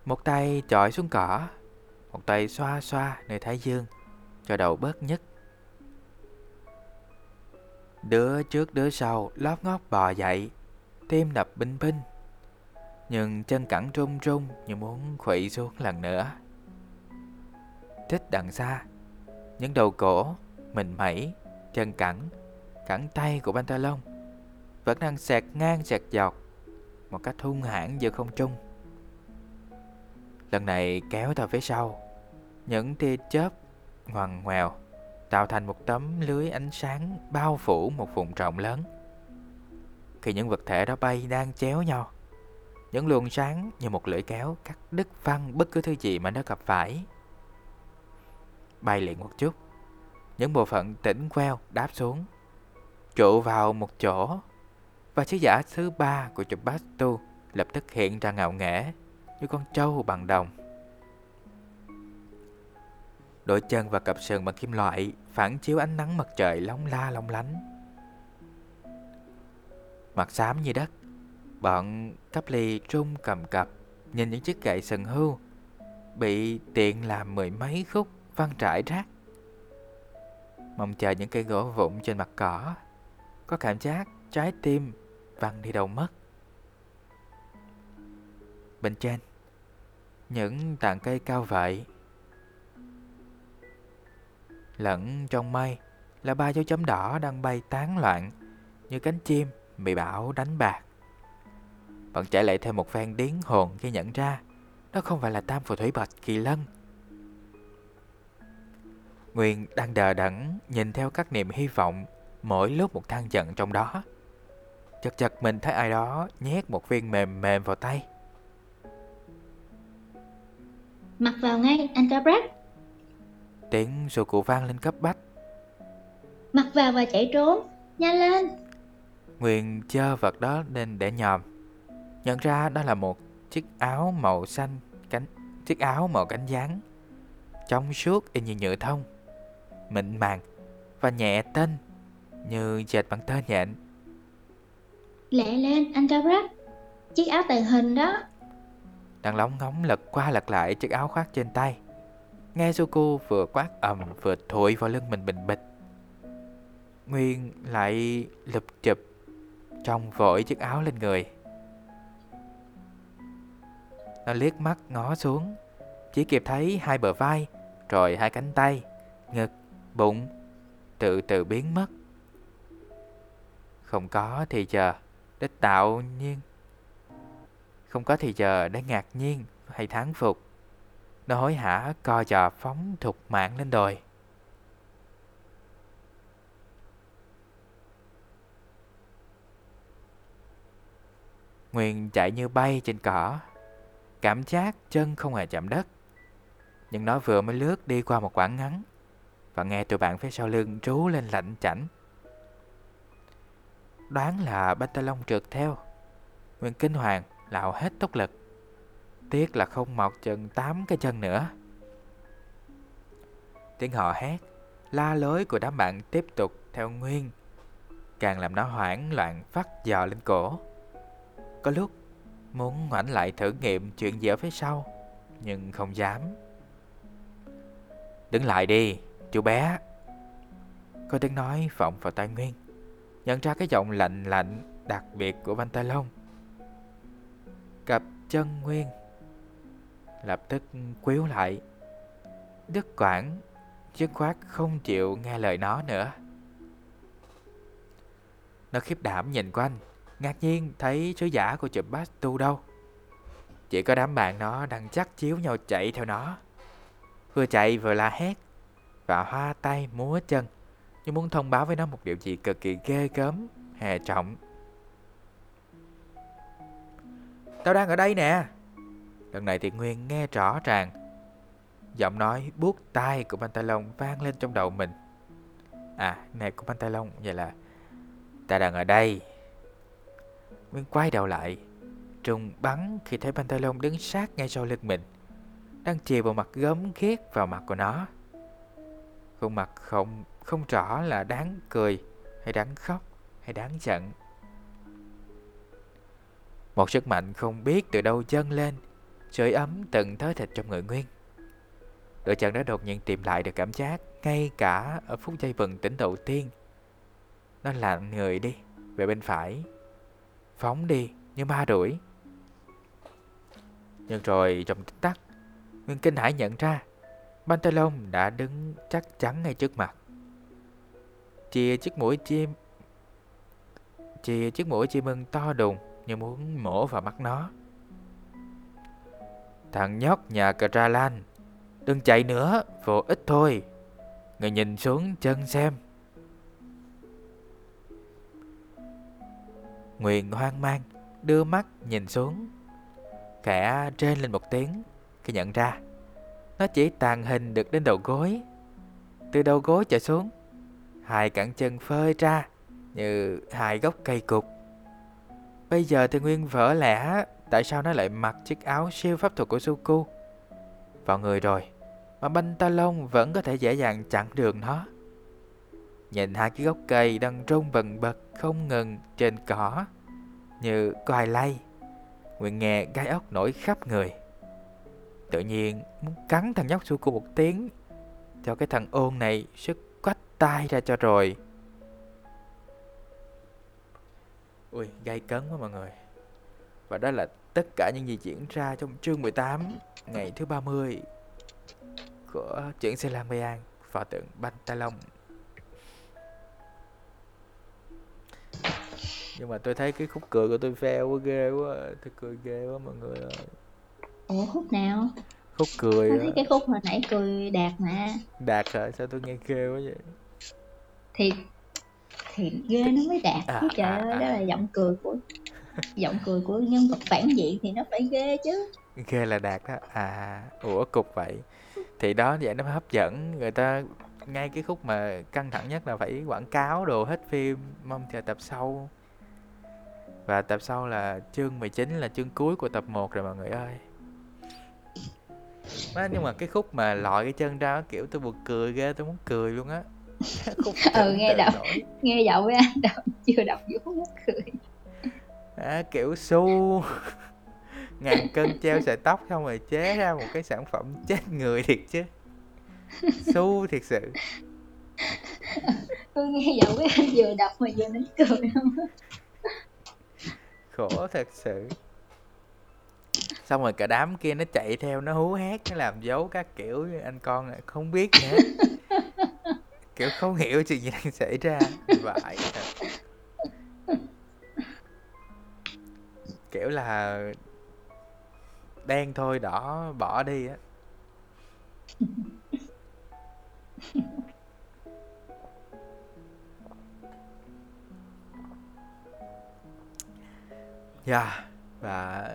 [0.10, 1.48] một tay chọi xuống cỏ,
[2.12, 3.86] một tay xoa xoa nơi thái dương,
[4.46, 5.22] cho đầu bớt nhức.
[8.04, 10.50] Đứa trước đứa sau lóp ngóp bò dậy,
[11.10, 11.96] tim đập binh binh,
[13.10, 16.32] nhưng chân cẳng run run như muốn khuỵu xuống lần nữa.
[18.10, 18.84] Thích đằng xa,
[19.60, 20.36] những đầu cổ,
[20.74, 21.34] mình mẩy,
[21.74, 22.20] chân cẳng
[22.88, 24.00] cẳng tay của pantalon
[24.86, 26.36] vẫn đang sẹt ngang sẹt dọc,
[27.10, 28.52] một cách hung hãn giữa không trung
[30.52, 32.02] lần này kéo theo phía sau
[32.66, 33.50] những tia chớp
[34.08, 34.76] ngoằn ngoèo
[35.30, 38.84] tạo thành một tấm lưới ánh sáng bao phủ một vùng rộng lớn
[40.22, 42.12] khi những vật thể đó bay đang chéo nhau.
[42.92, 46.32] Những luồng sáng như một lưỡi kéo cắt đứt văng bất cứ thứ gì mà
[46.32, 47.04] nó gặp phải.
[48.82, 49.54] Bay liền một chút,
[50.38, 52.26] những bộ phận tỉnh queo đáp xuống,
[53.16, 54.40] trụ vào một chỗ
[55.16, 57.20] và sứ giả thứ ba của trung bát tu
[57.54, 58.92] lập tức hiện ra ngạo nghễ
[59.42, 60.48] như con trâu bằng đồng.
[63.46, 66.86] Đôi chân và cặp sừng bằng kim loại phản chiếu ánh nắng mặt trời long
[66.86, 67.70] la long lánh
[70.20, 70.90] mặt xám như đất.
[71.60, 73.70] Bọn cắp ly trung cầm cập,
[74.14, 75.40] nhìn những chiếc gậy sừng hưu,
[76.16, 79.08] bị tiện làm mười mấy khúc văng trải rác.
[80.78, 82.76] Mong chờ những cây gỗ vụn trên mặt cỏ,
[83.48, 84.92] có cảm giác trái tim
[85.40, 86.08] văng đi đâu mất.
[88.82, 89.20] Bên trên,
[90.30, 91.86] những tàn cây cao vậy,
[94.78, 95.78] lẫn trong mây
[96.24, 98.32] là ba dấu chấm đỏ đang bay tán loạn
[98.90, 100.82] như cánh chim bị bão đánh bạc.
[102.14, 104.42] Bọn trẻ lại thêm một phen điến hồn khi nhận ra
[104.94, 106.60] đó không phải là tam phù thủy bạch kỳ lân.
[109.34, 112.06] Nguyên đang đờ đẫn nhìn theo các niềm hy vọng
[112.44, 114.04] mỗi lúc một thang giận trong đó.
[115.04, 118.06] Chật chật mình thấy ai đó nhét một viên mềm mềm vào tay.
[121.20, 122.44] Mặc vào ngay, anh Cabrat.
[123.72, 125.18] Tiếng sù cụ vang lên cấp bách.
[126.54, 127.68] Mặc vào và chạy trốn,
[127.98, 128.50] nhanh lên.
[129.40, 131.42] Nguyên chơ vật đó lên để nhòm
[132.24, 133.18] Nhận ra đó là một
[133.52, 134.70] chiếc áo màu xanh
[135.10, 135.26] cánh
[135.66, 136.80] Chiếc áo màu cánh gián
[137.68, 139.04] Trong suốt y như nhựa thông
[139.90, 140.40] Mịn màng
[141.02, 141.70] Và nhẹ tên
[142.50, 143.74] Như dệt bằng tơ nhện
[145.30, 146.46] Lẹ lên, anh Gabriel
[147.16, 148.18] Chiếc áo tàng hình đó
[149.22, 151.78] đang lóng ngóng lật qua lật lại chiếc áo khoác trên tay.
[152.56, 155.62] Nghe Suku vừa quát ầm vừa thổi vào lưng mình bình bịch.
[157.08, 158.98] Nguyên lại lụp chụp
[159.84, 161.26] Trong vội chiếc áo lên người.
[164.26, 165.56] Nó liếc mắt ngó xuống
[166.14, 167.48] Chỉ kịp thấy hai bờ vai
[167.90, 168.84] Rồi hai cánh tay
[169.34, 169.52] Ngực,
[169.94, 170.28] bụng
[171.00, 171.86] Từ từ biến mất.
[173.84, 174.94] Không có thì chờ
[175.40, 176.40] đích tạo nhiên
[177.90, 180.42] không có thì giờ để ngạc nhiên hay thán phục.
[181.28, 184.02] Nó hối hả, co giò, phóng thục mạng lên đồi.
[191.72, 193.40] Nguyên chạy như bay trên cỏ.
[194.22, 195.88] Cảm giác chân không hề chạm đất.
[196.92, 198.84] Nhưng nó vừa mới lướt đi qua một quãng ngắn.
[199.56, 201.88] Và nghe tụi bạn phía sau lưng trú lên lạnh chảnh.
[204.10, 205.78] Đoán là Pantalon trượt theo.
[206.62, 208.32] Nguyên kinh hoàng lạo hết tốc lực.
[209.30, 211.50] Tiếc là không mọc chừng tám cái chân nữa.
[213.80, 214.38] Tiếng họ hét
[214.92, 217.30] La lối của đám bạn tiếp tục theo Nguyên.
[218.20, 220.60] Càng làm nó hoảng loạn phát dò lên cổ.
[221.64, 221.92] Có lúc
[222.54, 224.86] muốn ngoảnh lại thử nghiệm chuyện gì ở phía sau
[225.44, 226.22] Nhưng không dám.
[228.32, 229.00] Đứng lại đi,
[229.32, 229.78] chú bé.
[231.10, 232.54] Có tiếng nói vọng vào tai Nguyên
[233.26, 236.06] Nhận ra cái giọng lạnh lạnh đặc biệt của Pantalon
[237.90, 238.88] Cặp chân Nguyên.
[240.24, 240.64] Lập tức
[241.02, 241.62] quýu lại.
[242.68, 243.38] Đức Quảng,
[243.96, 246.12] Dứt khoát không chịu nghe lời nó nữa.
[248.72, 249.72] Nó khiếp đảm nhìn quanh,
[250.20, 251.86] Ngạc nhiên thấy sứ giả của chụp
[252.22, 252.60] tu đâu.
[253.70, 256.38] Chỉ có đám bạn nó đang chắc chiếu nhau chạy theo nó.
[257.34, 258.34] Vừa chạy vừa la hét,
[259.08, 260.46] Và hoa tay múa chân,
[261.06, 264.36] Như muốn thông báo với nó một điều gì cực kỳ ghê gớm, Hề trọng.
[267.64, 268.44] Tao đang ở đây nè.
[269.32, 270.92] Lần này thì Nguyên nghe rõ ràng.
[271.96, 274.90] Giọng nói buốt tai của Pantalon vang lên trong đầu mình.
[275.98, 277.52] À, này của Pantalon Vậy là
[278.48, 279.22] Ta đang ở đây.
[280.72, 281.58] Nguyên quay đầu lại
[282.24, 285.02] Trùng bắn khi thấy Pantalon đứng sát ngay sau lưng mình
[285.84, 288.08] Đang chìa vào mặt gớm ghét vào mặt của nó.
[289.40, 292.04] Khuôn mặt không không rõ là đáng cười
[292.44, 293.02] Hay đáng khóc
[293.42, 294.12] Hay đáng giận.
[296.80, 298.76] Một sức mạnh không biết từ đâu dâng lên.
[299.32, 301.06] Sưởi ấm từng thớ thịt trong người Nguyên.
[302.26, 305.54] Đội chân đã đột nhiên tìm lại được cảm giác Ngay cả ở phút giây
[305.54, 306.50] vần tỉnh đầu tiên.
[307.64, 308.56] Nó lạnh người đi,
[308.96, 309.64] Về bên phải.
[310.58, 311.98] Phóng đi, như ma đuổi.
[314.00, 315.20] Nhưng rồi trong tích tắc,
[315.86, 316.84] Nguyên kinh hãi nhận ra,
[317.48, 319.96] Pantalon đã đứng chắc chắn ngay trước mặt.
[321.52, 322.50] Chia chiếc mũi chim
[324.24, 325.89] Chia chiếc mũi chim ưng to đùng.
[326.10, 327.50] Như muốn mổ vào mắt nó.
[329.72, 331.24] Thằng nhóc nhà cà lan,
[331.86, 333.64] Đừng chạy nữa, Vô ích thôi.
[334.40, 335.74] Người nhìn xuống chân xem.
[340.00, 340.82] Nguyện hoang mang,
[341.24, 342.48] Đưa mắt nhìn xuống.
[343.44, 344.84] Khẽ trên lên một tiếng,
[345.24, 345.80] Khi nhận ra,
[346.60, 348.42] Nó chỉ tàn hình được đến đầu gối.
[349.32, 350.30] Từ đầu gối trở xuống,
[351.04, 352.48] Hai cẳng chân phơi ra
[352.94, 354.59] Như hai gốc cây cục.
[355.70, 359.36] Bây giờ thì Nguyên vỡ lẽ, Tại sao nó lại mặc chiếc áo siêu pháp
[359.36, 360.06] thuật của Suku?
[361.06, 361.64] Vào người rồi,
[362.22, 364.86] Mà banh ta lông vẫn có thể dễ dàng chặn đường nó.
[366.12, 369.86] Nhìn hai cái gốc cây đang rung bần bật không ngừng trên cỏ,
[370.62, 371.60] Như có lay
[372.40, 374.14] Nguyện nghe gai ốc nổi khắp người.
[375.32, 377.70] Tự nhiên muốn cắn thằng nhóc Suku một tiếng,
[378.44, 381.36] Cho cái thằng ôn này sức quách tay ra cho rồi.
[384.72, 385.90] Ui, gây cấn quá mọi người
[386.88, 389.62] Và đó là tất cả những gì diễn ra trong chương 18
[390.08, 391.02] Ngày thứ 30
[392.34, 393.60] Của truyện Xe Lan Bê An
[393.92, 394.94] Pho tượng Banh Ta Long
[399.40, 402.38] Nhưng mà tôi thấy cái khúc cười của tôi fail quá ghê quá Tôi cười
[402.44, 403.46] ghê quá mọi người ơi
[404.28, 405.10] Ủa khúc nào?
[405.58, 408.08] Khúc cười Tôi thấy cái khúc hồi nãy cười đạt mà
[408.40, 408.92] Đạt hả?
[408.92, 409.96] Sao tôi nghe ghê quá vậy?
[411.14, 411.34] Thì
[412.36, 414.20] thì ghê nó mới đạt À, chứ trời à, ơi à.
[414.20, 415.16] đó là giọng cười của
[415.96, 418.72] giọng cười của nhân vật phản diện thì nó phải ghê chứ.
[419.08, 419.76] Ghê là đạt đó.
[419.94, 421.36] À ủa cục vậy.
[422.00, 423.40] Thì đó vậy nó hấp dẫn.
[423.40, 423.84] Người ta
[424.28, 428.06] ngay cái khúc mà căng thẳng nhất là phải quảng cáo đồ hết phim mong
[428.14, 428.90] chờ tập sau.
[430.26, 433.50] Và tập sau là chương 19 là chương cuối của tập 1 rồi mọi người
[433.50, 433.74] ơi.
[435.96, 438.94] Má, nhưng mà cái khúc mà lọi cái chân ra kiểu tôi buồn cười ghê
[438.94, 439.84] tôi muốn cười luôn á
[440.64, 441.84] khúc ừ nghe đọc nổi.
[442.02, 444.44] nghe giọng với anh đọc chưa đọc vốn mắc cười.
[445.56, 446.84] À, kiểu su.
[448.00, 451.64] Ngàn cân treo sợi tóc xong rồi chế ra một cái sản phẩm chết người
[451.64, 452.04] thiệt chứ.
[453.34, 454.12] Su thiệt sự.
[456.14, 458.76] Tôi nghe giọng với anh vừa đọc mà vừa nín cười không?
[460.72, 461.70] Khổ thật sự.
[463.46, 466.56] Xong rồi cả đám kia nó chạy theo nó hú hét nó làm dấu các
[466.56, 468.40] kiểu anh con không biết hết
[470.00, 471.60] kiểu không hiểu chuyện gì đang xảy ra
[472.04, 472.38] vãi
[476.52, 477.22] kiểu là
[478.86, 480.56] đen thôi, đỏ, bỏ đi á
[491.06, 491.28] yeah.
[491.82, 492.30] và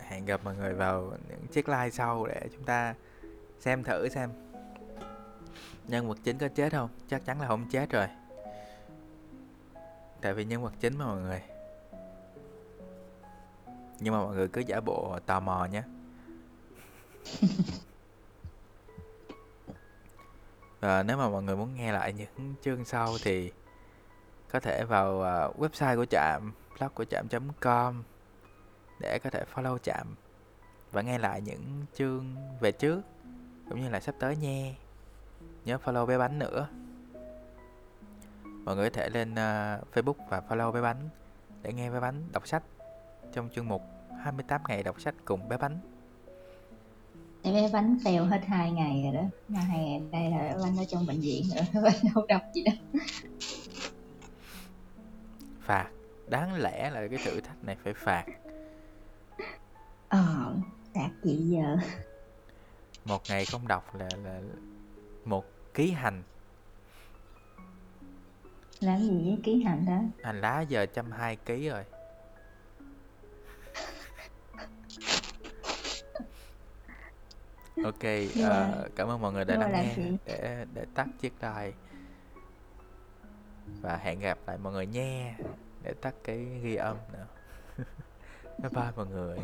[0.00, 2.94] hẹn gặp mọi người vào những chiếc like sau để chúng ta
[3.60, 4.30] xem thử xem
[5.88, 6.88] nhân vật chính có chết không?
[7.08, 8.06] Chắc chắn là không chết rồi.
[10.20, 11.42] Tại vì nhân vật chính mà mọi người.
[14.00, 15.82] Nhưng mà mọi người cứ giả bộ tò mò nhé.
[20.80, 23.52] Và nếu mà mọi người muốn nghe lại những chương sau thì
[24.52, 28.02] có thể vào uh, website của trạm blog của trạm.com
[29.00, 30.14] để có thể follow trạm
[30.92, 33.00] và nghe lại những chương về trước
[33.68, 34.74] cũng như là sắp tới nha
[35.64, 36.68] nhớ follow bé bánh nữa.
[38.64, 41.08] Mọi người có thể lên uh, facebook và follow bé bánh
[41.62, 42.62] để nghe bé bánh đọc sách
[43.32, 43.82] trong chương mục
[44.22, 45.78] 28 ngày đọc sách cùng bé bánh.
[47.42, 49.28] Em bé bánh tèo hết hai ngày rồi đó.
[49.48, 52.26] Mà hai ngày đây là bé bánh ở trong bệnh viện rồi bé bánh không
[52.26, 52.74] đọc gì đâu.
[55.60, 55.88] Phạt.
[56.28, 58.24] Đáng lẽ là cái thử thách này phải phạt.
[60.08, 60.54] Ờ
[60.94, 61.76] đạt gì giờ.
[63.04, 64.40] Một ngày không đọc là là
[65.24, 65.44] một
[65.74, 66.22] ký hành.
[68.80, 70.02] Làm gì với ký hành đó?
[70.24, 71.84] Hành lá giờ trăm hai ký rồi.
[77.84, 80.16] Ok Nhưng mà- ờ, cảm ơn mọi người đã mà lắng nghe gì?
[80.26, 81.76] để để tắt chiếc like
[83.82, 85.38] và hẹn gặp lại mọi người nha.
[85.82, 87.26] Để tắt cái ghi âm nữa.
[88.62, 89.38] Bye bye mọi người